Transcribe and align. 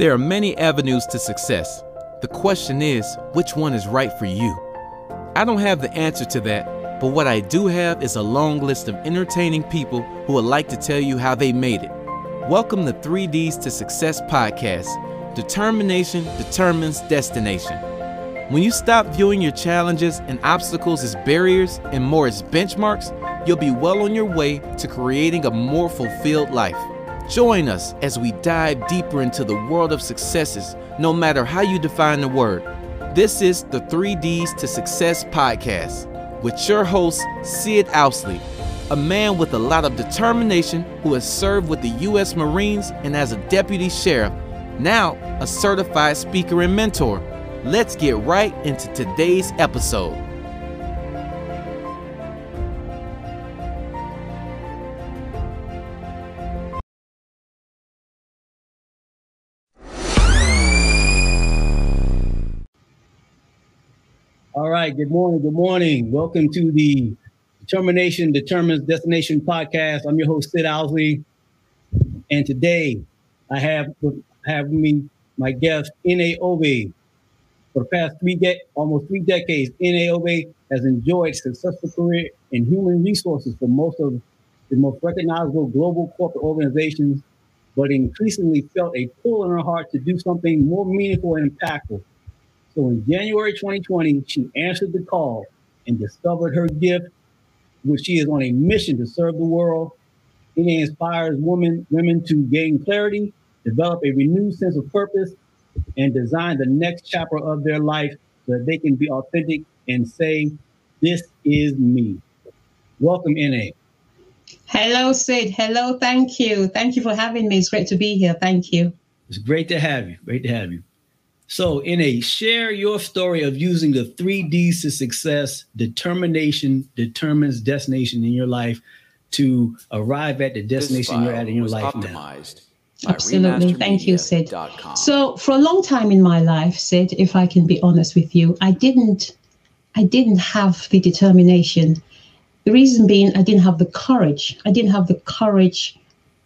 There 0.00 0.14
are 0.14 0.16
many 0.16 0.56
avenues 0.56 1.04
to 1.08 1.18
success. 1.18 1.84
The 2.22 2.28
question 2.28 2.80
is, 2.80 3.04
which 3.34 3.54
one 3.54 3.74
is 3.74 3.86
right 3.86 4.10
for 4.18 4.24
you? 4.24 4.58
I 5.36 5.44
don't 5.44 5.58
have 5.58 5.82
the 5.82 5.92
answer 5.92 6.24
to 6.24 6.40
that, 6.40 6.98
but 7.02 7.08
what 7.08 7.26
I 7.26 7.40
do 7.40 7.66
have 7.66 8.02
is 8.02 8.16
a 8.16 8.22
long 8.22 8.60
list 8.60 8.88
of 8.88 8.94
entertaining 9.04 9.62
people 9.64 10.00
who 10.24 10.32
would 10.32 10.46
like 10.46 10.68
to 10.68 10.78
tell 10.78 10.98
you 10.98 11.18
how 11.18 11.34
they 11.34 11.52
made 11.52 11.82
it. 11.82 11.90
Welcome 12.48 12.86
to 12.86 12.94
3Ds 12.94 13.60
to 13.60 13.70
Success 13.70 14.22
podcast. 14.22 14.88
Determination 15.34 16.24
determines 16.38 17.02
destination. 17.02 17.76
When 18.48 18.62
you 18.62 18.70
stop 18.70 19.04
viewing 19.08 19.42
your 19.42 19.52
challenges 19.52 20.20
and 20.20 20.40
obstacles 20.44 21.04
as 21.04 21.14
barriers 21.26 21.78
and 21.92 22.02
more 22.02 22.26
as 22.26 22.42
benchmarks, 22.42 23.12
you'll 23.46 23.58
be 23.58 23.70
well 23.70 24.00
on 24.00 24.14
your 24.14 24.24
way 24.24 24.60
to 24.78 24.88
creating 24.88 25.44
a 25.44 25.50
more 25.50 25.90
fulfilled 25.90 26.52
life. 26.52 26.82
Join 27.30 27.68
us 27.68 27.94
as 28.02 28.18
we 28.18 28.32
dive 28.42 28.88
deeper 28.88 29.22
into 29.22 29.44
the 29.44 29.54
world 29.54 29.92
of 29.92 30.02
successes, 30.02 30.74
no 30.98 31.12
matter 31.12 31.44
how 31.44 31.60
you 31.60 31.78
define 31.78 32.20
the 32.20 32.26
word. 32.26 32.64
This 33.14 33.40
is 33.40 33.62
the 33.70 33.82
3Ds 33.82 34.56
to 34.56 34.66
Success 34.66 35.22
podcast 35.26 36.08
with 36.42 36.68
your 36.68 36.82
host, 36.82 37.22
Sid 37.44 37.86
Owsley, 37.94 38.40
a 38.90 38.96
man 38.96 39.38
with 39.38 39.54
a 39.54 39.58
lot 39.60 39.84
of 39.84 39.94
determination 39.94 40.82
who 41.04 41.14
has 41.14 41.24
served 41.24 41.68
with 41.68 41.80
the 41.82 41.90
U.S. 42.00 42.34
Marines 42.34 42.90
and 43.04 43.14
as 43.14 43.30
a 43.30 43.36
deputy 43.48 43.90
sheriff, 43.90 44.32
now 44.80 45.14
a 45.40 45.46
certified 45.46 46.16
speaker 46.16 46.62
and 46.62 46.74
mentor. 46.74 47.22
Let's 47.62 47.94
get 47.94 48.16
right 48.16 48.52
into 48.66 48.92
today's 48.92 49.52
episode. 49.52 50.29
All 64.70 64.74
right. 64.74 64.96
Good 64.96 65.10
morning. 65.10 65.42
Good 65.42 65.52
morning. 65.52 66.12
Welcome 66.12 66.48
to 66.52 66.70
the 66.70 67.12
Determination 67.58 68.30
Determines 68.30 68.82
Destination 68.82 69.40
podcast. 69.40 70.02
I'm 70.06 70.16
your 70.16 70.28
host, 70.28 70.52
Sid 70.52 70.64
Owsley. 70.64 71.24
And 72.30 72.46
today 72.46 73.02
I 73.50 73.58
have 73.58 73.92
have 74.46 74.70
me 74.70 75.10
my 75.36 75.50
guest, 75.50 75.90
Obi. 76.06 76.92
For 77.72 77.82
the 77.82 77.84
past 77.86 78.20
three 78.20 78.36
de- 78.36 78.60
almost 78.76 79.08
three 79.08 79.22
decades, 79.22 79.72
Obi 79.82 80.46
has 80.70 80.84
enjoyed 80.84 81.34
successful 81.34 81.90
career 81.90 82.28
in 82.52 82.64
human 82.64 83.02
resources 83.02 83.56
for 83.58 83.68
most 83.68 83.98
of 83.98 84.22
the 84.70 84.76
most 84.76 85.02
recognizable 85.02 85.66
global 85.66 86.14
corporate 86.16 86.44
organizations, 86.44 87.20
but 87.74 87.90
increasingly 87.90 88.60
felt 88.72 88.96
a 88.96 89.08
pull 89.24 89.42
in 89.46 89.50
her 89.50 89.64
heart 89.64 89.90
to 89.90 89.98
do 89.98 90.16
something 90.16 90.64
more 90.64 90.84
meaningful 90.86 91.34
and 91.34 91.58
impactful 91.58 92.00
so 92.74 92.88
in 92.88 93.04
January 93.08 93.52
2020, 93.52 94.24
she 94.26 94.48
answered 94.56 94.92
the 94.92 95.02
call 95.02 95.46
and 95.86 95.98
discovered 95.98 96.54
her 96.54 96.66
gift, 96.66 97.06
which 97.84 98.06
she 98.06 98.18
is 98.18 98.28
on 98.28 98.42
a 98.42 98.52
mission 98.52 98.96
to 98.98 99.06
serve 99.06 99.36
the 99.36 99.44
world. 99.44 99.92
It 100.56 100.66
inspires 100.66 101.36
women, 101.38 101.86
women 101.90 102.24
to 102.26 102.42
gain 102.44 102.84
clarity, 102.84 103.32
develop 103.64 104.00
a 104.04 104.12
renewed 104.12 104.54
sense 104.54 104.76
of 104.76 104.90
purpose, 104.92 105.32
and 105.96 106.14
design 106.14 106.58
the 106.58 106.66
next 106.66 107.02
chapter 107.02 107.38
of 107.38 107.64
their 107.64 107.78
life 107.78 108.12
so 108.46 108.52
that 108.52 108.66
they 108.66 108.78
can 108.78 108.94
be 108.94 109.10
authentic 109.10 109.62
and 109.88 110.08
say, 110.08 110.50
This 111.00 111.22
is 111.44 111.76
me. 111.76 112.20
Welcome, 113.00 113.36
Ene. 113.36 113.72
Hello, 114.66 115.12
Sid. 115.12 115.50
Hello, 115.50 115.98
thank 115.98 116.38
you. 116.38 116.68
Thank 116.68 116.96
you 116.96 117.02
for 117.02 117.14
having 117.14 117.48
me. 117.48 117.58
It's 117.58 117.68
great 117.68 117.86
to 117.88 117.96
be 117.96 118.16
here. 118.16 118.34
Thank 118.34 118.72
you. 118.72 118.92
It's 119.28 119.38
great 119.38 119.68
to 119.68 119.78
have 119.80 120.08
you. 120.08 120.16
Great 120.24 120.42
to 120.42 120.48
have 120.48 120.72
you. 120.72 120.82
So, 121.50 121.84
Ene 121.84 122.20
share 122.20 122.70
your 122.70 123.00
story 123.00 123.42
of 123.42 123.56
using 123.56 123.90
the 123.90 124.04
three 124.04 124.44
D's 124.44 124.82
to 124.82 124.90
success 124.92 125.64
determination 125.74 126.88
determines 126.94 127.60
destination 127.60 128.22
in 128.22 128.32
your 128.32 128.46
life 128.46 128.80
to 129.32 129.76
arrive 129.90 130.40
at 130.40 130.54
the 130.54 130.62
destination 130.62 131.24
you're 131.24 131.32
at 131.32 131.48
in 131.48 131.56
your 131.56 131.66
life 131.66 131.92
optimized 131.92 132.60
now. 133.02 133.10
Absolutely. 133.10 133.74
Thank 133.74 134.06
you, 134.06 134.16
Sid. 134.16 134.54
So 134.94 135.36
for 135.38 135.50
a 135.50 135.58
long 135.58 135.82
time 135.82 136.12
in 136.12 136.22
my 136.22 136.38
life, 136.38 136.76
Sid, 136.78 137.14
if 137.18 137.34
I 137.34 137.48
can 137.48 137.66
be 137.66 137.82
honest 137.82 138.14
with 138.14 138.32
you, 138.32 138.56
I 138.60 138.70
didn't 138.70 139.36
I 139.96 140.04
didn't 140.04 140.38
have 140.38 140.88
the 140.90 141.00
determination. 141.00 142.00
The 142.62 142.70
reason 142.70 143.08
being 143.08 143.36
I 143.36 143.42
didn't 143.42 143.62
have 143.62 143.78
the 143.78 143.86
courage. 143.86 144.56
I 144.64 144.70
didn't 144.70 144.92
have 144.92 145.08
the 145.08 145.20
courage. 145.24 145.98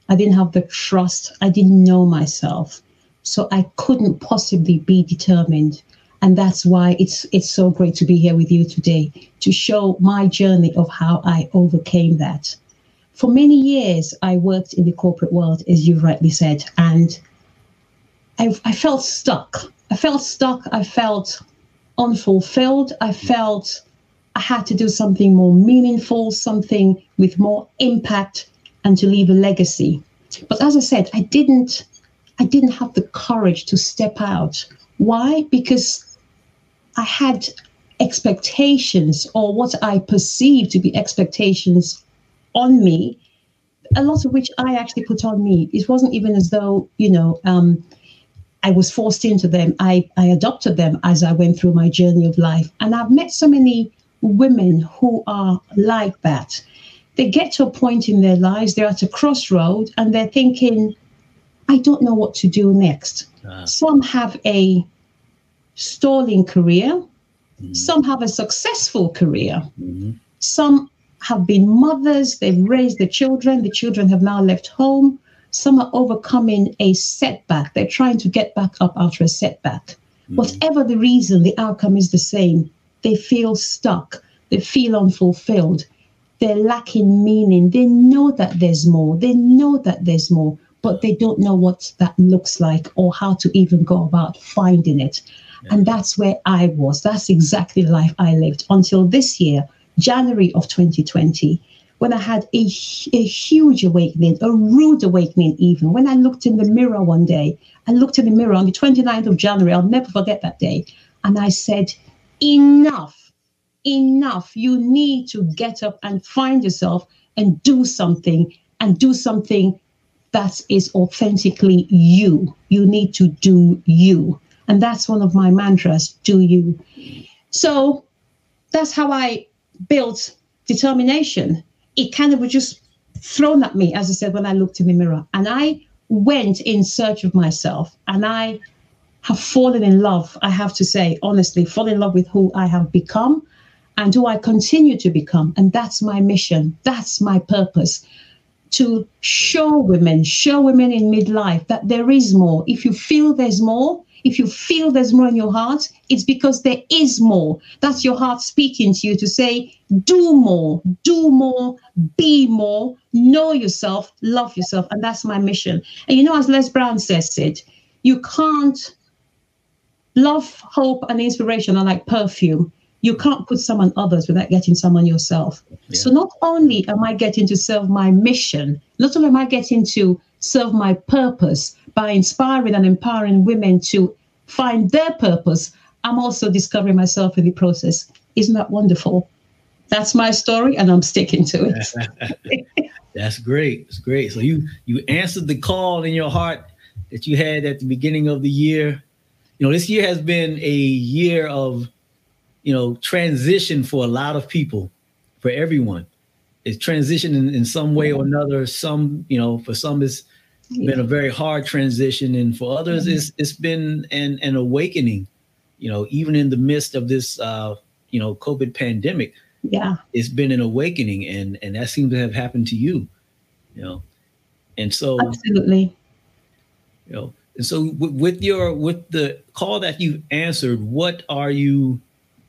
I 0.08 0.16
didn't 0.16 0.34
have 0.34 0.52
the 0.52 0.62
trust. 0.62 1.30
I 1.42 1.50
didn't 1.50 1.84
know 1.84 2.06
myself. 2.06 2.80
So 3.24 3.48
I 3.50 3.66
couldn't 3.76 4.20
possibly 4.20 4.78
be 4.78 5.02
determined. 5.02 5.82
And 6.22 6.38
that's 6.38 6.64
why 6.64 6.96
it's 6.98 7.26
it's 7.32 7.50
so 7.50 7.70
great 7.70 7.94
to 7.96 8.04
be 8.04 8.16
here 8.16 8.36
with 8.36 8.50
you 8.52 8.64
today 8.64 9.10
to 9.40 9.50
show 9.50 9.96
my 9.98 10.26
journey 10.26 10.74
of 10.76 10.88
how 10.88 11.20
I 11.24 11.48
overcame 11.52 12.18
that. 12.18 12.54
For 13.12 13.30
many 13.30 13.56
years, 13.56 14.14
I 14.22 14.36
worked 14.36 14.74
in 14.74 14.84
the 14.84 14.92
corporate 14.92 15.32
world, 15.32 15.62
as 15.68 15.86
you 15.88 15.98
rightly 16.00 16.30
said, 16.30 16.64
and 16.78 17.18
I, 18.38 18.54
I 18.64 18.72
felt 18.72 19.02
stuck. 19.02 19.72
I 19.90 19.96
felt 19.96 20.22
stuck. 20.22 20.62
I 20.72 20.82
felt 20.82 21.40
unfulfilled. 21.98 22.92
I 23.00 23.12
felt 23.12 23.80
I 24.36 24.40
had 24.40 24.66
to 24.66 24.74
do 24.74 24.88
something 24.88 25.34
more 25.34 25.54
meaningful, 25.54 26.32
something 26.32 27.00
with 27.18 27.38
more 27.38 27.68
impact, 27.78 28.48
and 28.82 28.98
to 28.98 29.06
leave 29.06 29.30
a 29.30 29.34
legacy. 29.34 30.02
But 30.48 30.60
as 30.62 30.76
I 30.76 30.80
said, 30.80 31.08
I 31.14 31.20
didn't 31.20 31.84
I 32.38 32.44
didn't 32.44 32.72
have 32.72 32.94
the 32.94 33.02
courage 33.02 33.64
to 33.66 33.76
step 33.76 34.20
out. 34.20 34.66
Why? 34.98 35.44
Because 35.50 36.18
I 36.96 37.02
had 37.02 37.48
expectations 38.00 39.26
or 39.34 39.54
what 39.54 39.74
I 39.82 39.98
perceived 40.00 40.70
to 40.72 40.80
be 40.80 40.94
expectations 40.96 42.04
on 42.54 42.82
me, 42.82 43.18
a 43.96 44.02
lot 44.02 44.24
of 44.24 44.32
which 44.32 44.50
I 44.58 44.76
actually 44.76 45.04
put 45.04 45.24
on 45.24 45.42
me. 45.42 45.68
It 45.72 45.88
wasn't 45.88 46.14
even 46.14 46.34
as 46.34 46.50
though, 46.50 46.88
you 46.96 47.10
know, 47.10 47.40
um, 47.44 47.84
I 48.62 48.70
was 48.70 48.90
forced 48.90 49.24
into 49.24 49.46
them. 49.46 49.74
I, 49.78 50.08
I 50.16 50.26
adopted 50.26 50.76
them 50.76 50.98
as 51.04 51.22
I 51.22 51.32
went 51.32 51.58
through 51.58 51.74
my 51.74 51.88
journey 51.88 52.26
of 52.26 52.38
life. 52.38 52.70
And 52.80 52.94
I've 52.94 53.10
met 53.10 53.30
so 53.30 53.46
many 53.46 53.92
women 54.22 54.80
who 54.80 55.22
are 55.26 55.60
like 55.76 56.20
that. 56.22 56.64
They 57.16 57.28
get 57.28 57.52
to 57.52 57.66
a 57.66 57.70
point 57.70 58.08
in 58.08 58.22
their 58.22 58.36
lives, 58.36 58.74
they're 58.74 58.86
at 58.86 59.02
a 59.02 59.08
crossroad, 59.08 59.90
and 59.96 60.12
they're 60.12 60.26
thinking, 60.26 60.96
I 61.68 61.78
don't 61.78 62.02
know 62.02 62.14
what 62.14 62.34
to 62.36 62.48
do 62.48 62.72
next. 62.72 63.26
Uh, 63.48 63.66
Some 63.66 64.02
have 64.02 64.40
a 64.44 64.84
stalling 65.74 66.44
career, 66.44 66.90
mm-hmm. 66.92 67.72
some 67.72 68.02
have 68.04 68.22
a 68.22 68.28
successful 68.28 69.10
career, 69.10 69.62
mm-hmm. 69.80 70.12
some 70.38 70.90
have 71.20 71.46
been 71.46 71.68
mothers, 71.68 72.38
they've 72.38 72.68
raised 72.68 72.98
the 72.98 73.06
children, 73.06 73.62
the 73.62 73.70
children 73.70 74.08
have 74.08 74.22
now 74.22 74.40
left 74.40 74.68
home. 74.68 75.18
Some 75.50 75.78
are 75.78 75.90
overcoming 75.92 76.74
a 76.80 76.94
setback, 76.94 77.74
they're 77.74 77.86
trying 77.86 78.18
to 78.18 78.28
get 78.28 78.56
back 78.56 78.72
up 78.80 78.92
after 78.96 79.22
a 79.22 79.28
setback. 79.28 79.86
Mm-hmm. 79.86 80.36
Whatever 80.36 80.82
the 80.82 80.98
reason, 80.98 81.44
the 81.44 81.56
outcome 81.58 81.96
is 81.96 82.10
the 82.10 82.18
same. 82.18 82.70
They 83.02 83.14
feel 83.14 83.54
stuck, 83.54 84.22
they 84.50 84.58
feel 84.58 84.96
unfulfilled, 84.96 85.86
they're 86.40 86.56
lacking 86.56 87.22
meaning. 87.24 87.70
They 87.70 87.86
know 87.86 88.32
that 88.32 88.58
there's 88.58 88.84
more, 88.84 89.16
they 89.16 89.32
know 89.32 89.78
that 89.78 90.04
there's 90.04 90.28
more, 90.28 90.58
but 90.84 91.00
they 91.00 91.14
don't 91.14 91.38
know 91.38 91.54
what 91.54 91.90
that 91.96 92.14
looks 92.18 92.60
like 92.60 92.88
or 92.94 93.10
how 93.14 93.32
to 93.32 93.50
even 93.58 93.82
go 93.84 94.04
about 94.04 94.36
finding 94.36 95.00
it. 95.00 95.22
Yeah. 95.62 95.70
And 95.72 95.86
that's 95.86 96.18
where 96.18 96.36
I 96.44 96.66
was. 96.76 97.00
That's 97.00 97.30
exactly 97.30 97.82
the 97.82 97.90
life 97.90 98.14
I 98.18 98.34
lived 98.36 98.66
until 98.68 99.06
this 99.06 99.40
year, 99.40 99.66
January 99.98 100.52
of 100.52 100.68
2020, 100.68 101.58
when 102.00 102.12
I 102.12 102.18
had 102.18 102.46
a, 102.52 102.66
a 103.14 103.22
huge 103.22 103.82
awakening, 103.82 104.36
a 104.42 104.52
rude 104.52 105.02
awakening, 105.02 105.56
even. 105.58 105.94
When 105.94 106.06
I 106.06 106.16
looked 106.16 106.44
in 106.44 106.58
the 106.58 106.66
mirror 106.66 107.02
one 107.02 107.24
day, 107.24 107.58
I 107.88 107.92
looked 107.92 108.18
in 108.18 108.26
the 108.26 108.30
mirror 108.30 108.52
on 108.52 108.66
the 108.66 108.72
29th 108.72 109.26
of 109.26 109.38
January, 109.38 109.72
I'll 109.72 109.82
never 109.82 110.10
forget 110.10 110.42
that 110.42 110.58
day. 110.58 110.84
And 111.24 111.38
I 111.38 111.48
said, 111.48 111.94
Enough, 112.42 113.32
enough. 113.86 114.54
You 114.54 114.78
need 114.78 115.28
to 115.28 115.44
get 115.44 115.82
up 115.82 115.98
and 116.02 116.26
find 116.26 116.62
yourself 116.62 117.06
and 117.38 117.62
do 117.62 117.86
something 117.86 118.52
and 118.80 118.98
do 118.98 119.14
something 119.14 119.80
that 120.34 120.60
is 120.68 120.92
authentically 120.96 121.86
you. 121.90 122.54
You 122.68 122.84
need 122.84 123.14
to 123.14 123.28
do 123.28 123.80
you. 123.86 124.40
And 124.66 124.82
that's 124.82 125.08
one 125.08 125.22
of 125.22 125.32
my 125.32 125.50
mantras 125.52 126.08
do 126.24 126.40
you. 126.40 126.76
So 127.50 128.04
that's 128.72 128.92
how 128.92 129.12
I 129.12 129.46
built 129.88 130.34
determination. 130.66 131.62
It 131.94 132.12
kind 132.12 132.34
of 132.34 132.40
was 132.40 132.50
just 132.50 132.80
thrown 133.20 133.62
at 133.62 133.76
me, 133.76 133.94
as 133.94 134.10
I 134.10 134.14
said, 134.14 134.34
when 134.34 134.44
I 134.44 134.54
looked 134.54 134.80
in 134.80 134.88
the 134.88 134.92
mirror. 134.92 135.24
And 135.34 135.46
I 135.48 135.80
went 136.08 136.60
in 136.62 136.82
search 136.82 137.22
of 137.22 137.32
myself 137.32 137.96
and 138.08 138.26
I 138.26 138.58
have 139.20 139.38
fallen 139.38 139.84
in 139.84 140.00
love, 140.00 140.36
I 140.42 140.50
have 140.50 140.74
to 140.74 140.84
say, 140.84 141.16
honestly, 141.22 141.64
fall 141.64 141.86
in 141.86 142.00
love 142.00 142.12
with 142.12 142.26
who 142.26 142.50
I 142.56 142.66
have 142.66 142.90
become 142.90 143.46
and 143.96 144.12
who 144.12 144.26
I 144.26 144.36
continue 144.36 144.98
to 144.98 145.10
become. 145.10 145.54
And 145.56 145.72
that's 145.72 146.02
my 146.02 146.20
mission. 146.20 146.76
That's 146.82 147.20
my 147.20 147.38
purpose 147.38 148.04
to 148.70 149.06
show 149.20 149.78
women, 149.78 150.24
show 150.24 150.60
women 150.60 150.92
in 150.92 151.10
midlife 151.10 151.66
that 151.68 151.88
there 151.88 152.10
is 152.10 152.34
more. 152.34 152.64
If 152.66 152.84
you 152.84 152.92
feel 152.92 153.34
there's 153.34 153.60
more, 153.62 154.02
if 154.24 154.38
you 154.38 154.46
feel 154.46 154.90
there's 154.90 155.12
more 155.12 155.28
in 155.28 155.36
your 155.36 155.52
heart, 155.52 155.88
it's 156.08 156.24
because 156.24 156.62
there 156.62 156.82
is 156.90 157.20
more. 157.20 157.58
That's 157.80 158.04
your 158.04 158.16
heart 158.16 158.40
speaking 158.40 158.94
to 158.94 159.06
you 159.06 159.16
to 159.16 159.26
say, 159.26 159.76
do 160.02 160.32
more, 160.34 160.82
do 161.02 161.30
more, 161.30 161.76
be 162.16 162.46
more, 162.46 162.96
know 163.12 163.52
yourself, 163.52 164.10
love 164.22 164.56
yourself. 164.56 164.86
And 164.90 165.04
that's 165.04 165.24
my 165.24 165.38
mission. 165.38 165.82
And 166.08 166.16
you 166.16 166.24
know, 166.24 166.36
as 166.36 166.48
Les 166.48 166.68
Brown 166.70 166.98
says 166.98 167.36
it, 167.36 167.62
you 168.02 168.20
can't 168.20 168.94
love, 170.14 170.60
hope, 170.60 171.04
and 171.08 171.20
inspiration 171.20 171.76
are 171.76 171.84
like 171.84 172.06
perfume 172.06 172.72
you 173.04 173.14
can't 173.14 173.46
put 173.46 173.60
some 173.60 173.82
on 173.82 173.92
others 173.98 174.28
without 174.28 174.48
getting 174.48 174.74
some 174.74 174.96
on 174.96 175.04
yourself. 175.04 175.62
Yeah. 175.70 175.98
So 175.98 176.10
not 176.10 176.30
only 176.40 176.88
am 176.88 177.04
I 177.04 177.12
getting 177.12 177.46
to 177.48 177.56
serve 177.56 177.90
my 177.90 178.10
mission, 178.10 178.80
not 178.98 179.14
only 179.14 179.28
am 179.28 179.36
I 179.36 179.44
getting 179.44 179.84
to 179.96 180.18
serve 180.38 180.72
my 180.72 180.94
purpose 180.94 181.76
by 181.92 182.12
inspiring 182.12 182.74
and 182.74 182.86
empowering 182.86 183.44
women 183.44 183.78
to 183.92 184.16
find 184.46 184.90
their 184.90 185.10
purpose, 185.12 185.70
I'm 186.04 186.18
also 186.18 186.50
discovering 186.50 186.96
myself 186.96 187.36
in 187.36 187.44
the 187.44 187.50
process. 187.50 188.10
Isn't 188.36 188.54
that 188.54 188.70
wonderful? 188.70 189.28
That's 189.88 190.14
my 190.14 190.30
story, 190.30 190.74
and 190.78 190.90
I'm 190.90 191.02
sticking 191.02 191.44
to 191.44 191.74
it. 191.74 192.88
That's 193.14 193.38
great. 193.38 193.80
It's 193.86 193.98
great. 193.98 194.32
So 194.32 194.40
you 194.40 194.66
you 194.86 195.04
answered 195.08 195.46
the 195.46 195.58
call 195.58 196.04
in 196.04 196.14
your 196.14 196.30
heart 196.30 196.64
that 197.10 197.26
you 197.26 197.36
had 197.36 197.66
at 197.66 197.80
the 197.80 197.86
beginning 197.86 198.28
of 198.28 198.40
the 198.40 198.48
year. 198.48 199.02
You 199.58 199.66
know, 199.66 199.72
this 199.72 199.90
year 199.90 200.06
has 200.08 200.22
been 200.22 200.58
a 200.58 200.76
year 201.18 201.46
of 201.48 201.86
you 202.64 202.72
know, 202.72 202.96
transition 202.96 203.84
for 203.84 204.04
a 204.04 204.08
lot 204.08 204.34
of 204.34 204.48
people, 204.48 204.90
for 205.38 205.50
everyone. 205.50 206.06
It's 206.64 206.78
transition 206.78 207.34
in, 207.34 207.54
in 207.54 207.64
some 207.64 207.94
way 207.94 208.10
or 208.10 208.24
another. 208.24 208.66
Some, 208.66 209.24
you 209.28 209.38
know, 209.38 209.58
for 209.58 209.74
some 209.74 210.02
it's 210.02 210.24
yeah. 210.70 210.90
been 210.90 211.00
a 211.00 211.04
very 211.04 211.28
hard 211.28 211.66
transition, 211.66 212.34
and 212.34 212.56
for 212.56 212.76
others 212.76 213.04
mm-hmm. 213.04 213.16
it's 213.16 213.32
it's 213.36 213.52
been 213.52 214.06
an 214.10 214.38
an 214.42 214.56
awakening. 214.56 215.28
You 215.78 215.90
know, 215.90 216.06
even 216.08 216.34
in 216.34 216.48
the 216.48 216.56
midst 216.56 216.94
of 216.94 217.08
this, 217.08 217.38
uh, 217.38 217.74
you 218.08 218.18
know, 218.18 218.34
COVID 218.36 218.74
pandemic, 218.74 219.34
yeah, 219.62 219.96
it's 220.14 220.30
been 220.30 220.50
an 220.50 220.60
awakening, 220.60 221.26
and 221.28 221.58
and 221.60 221.74
that 221.74 221.90
seems 221.90 222.12
to 222.12 222.18
have 222.18 222.34
happened 222.34 222.66
to 222.68 222.76
you. 222.76 223.06
You 223.74 223.82
know, 223.82 224.02
and 224.78 224.92
so 224.92 225.20
absolutely. 225.20 225.94
You 227.06 227.12
know, 227.12 227.34
and 227.56 227.66
so 227.66 227.90
with 227.98 228.42
your 228.42 228.72
with 228.72 229.06
the 229.10 229.42
call 229.52 229.80
that 229.80 230.00
you 230.00 230.22
answered, 230.30 230.80
what 230.80 231.24
are 231.28 231.50
you 231.50 232.00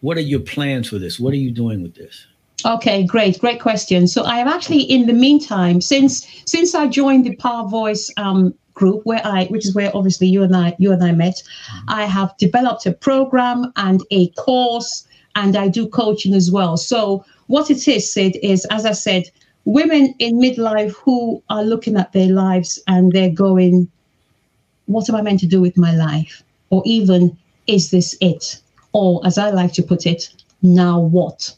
what 0.05 0.17
are 0.17 0.21
your 0.33 0.39
plans 0.39 0.87
for 0.89 0.99
this? 0.99 1.19
What 1.19 1.33
are 1.33 1.43
you 1.45 1.49
doing 1.49 1.81
with 1.81 1.95
this? 1.95 2.27
Okay, 2.63 3.03
great, 3.03 3.39
great 3.39 3.59
question. 3.59 4.07
So 4.07 4.23
I 4.23 4.37
have 4.37 4.47
actually, 4.47 4.81
in 4.81 5.07
the 5.07 5.13
meantime, 5.13 5.81
since 5.81 6.27
since 6.45 6.75
I 6.75 6.87
joined 6.87 7.25
the 7.25 7.35
Power 7.37 7.67
Voice 7.67 8.13
um, 8.17 8.53
group, 8.75 9.01
where 9.03 9.21
I, 9.25 9.45
which 9.47 9.65
is 9.65 9.73
where 9.73 9.91
obviously 9.97 10.27
you 10.27 10.43
and 10.43 10.55
I, 10.55 10.75
you 10.77 10.91
and 10.91 11.03
I 11.03 11.11
met, 11.11 11.37
mm-hmm. 11.37 11.89
I 11.89 12.03
have 12.05 12.37
developed 12.37 12.85
a 12.85 12.91
program 12.91 13.73
and 13.77 14.01
a 14.11 14.29
course, 14.45 15.07
and 15.35 15.57
I 15.57 15.69
do 15.69 15.87
coaching 15.87 16.35
as 16.35 16.51
well. 16.51 16.77
So 16.77 17.25
what 17.47 17.71
it 17.71 17.87
is, 17.87 18.13
Sid, 18.13 18.37
is 18.43 18.65
as 18.65 18.85
I 18.85 18.91
said, 18.91 19.23
women 19.65 20.13
in 20.19 20.39
midlife 20.39 20.93
who 21.03 21.41
are 21.49 21.63
looking 21.63 21.97
at 21.97 22.13
their 22.13 22.29
lives 22.29 22.79
and 22.87 23.11
they're 23.11 23.37
going, 23.47 23.89
"What 24.85 25.09
am 25.09 25.15
I 25.15 25.23
meant 25.23 25.39
to 25.39 25.47
do 25.47 25.61
with 25.61 25.77
my 25.77 25.95
life?" 25.95 26.43
Or 26.69 26.83
even, 26.85 27.35
"Is 27.65 27.89
this 27.89 28.15
it?" 28.21 28.61
Or 28.95 29.19
as 29.25 29.37
I 29.37 29.49
like 29.49 29.73
to 29.73 29.83
put 29.83 30.05
it, 30.05 30.29
now 30.61 30.97
what? 30.97 31.53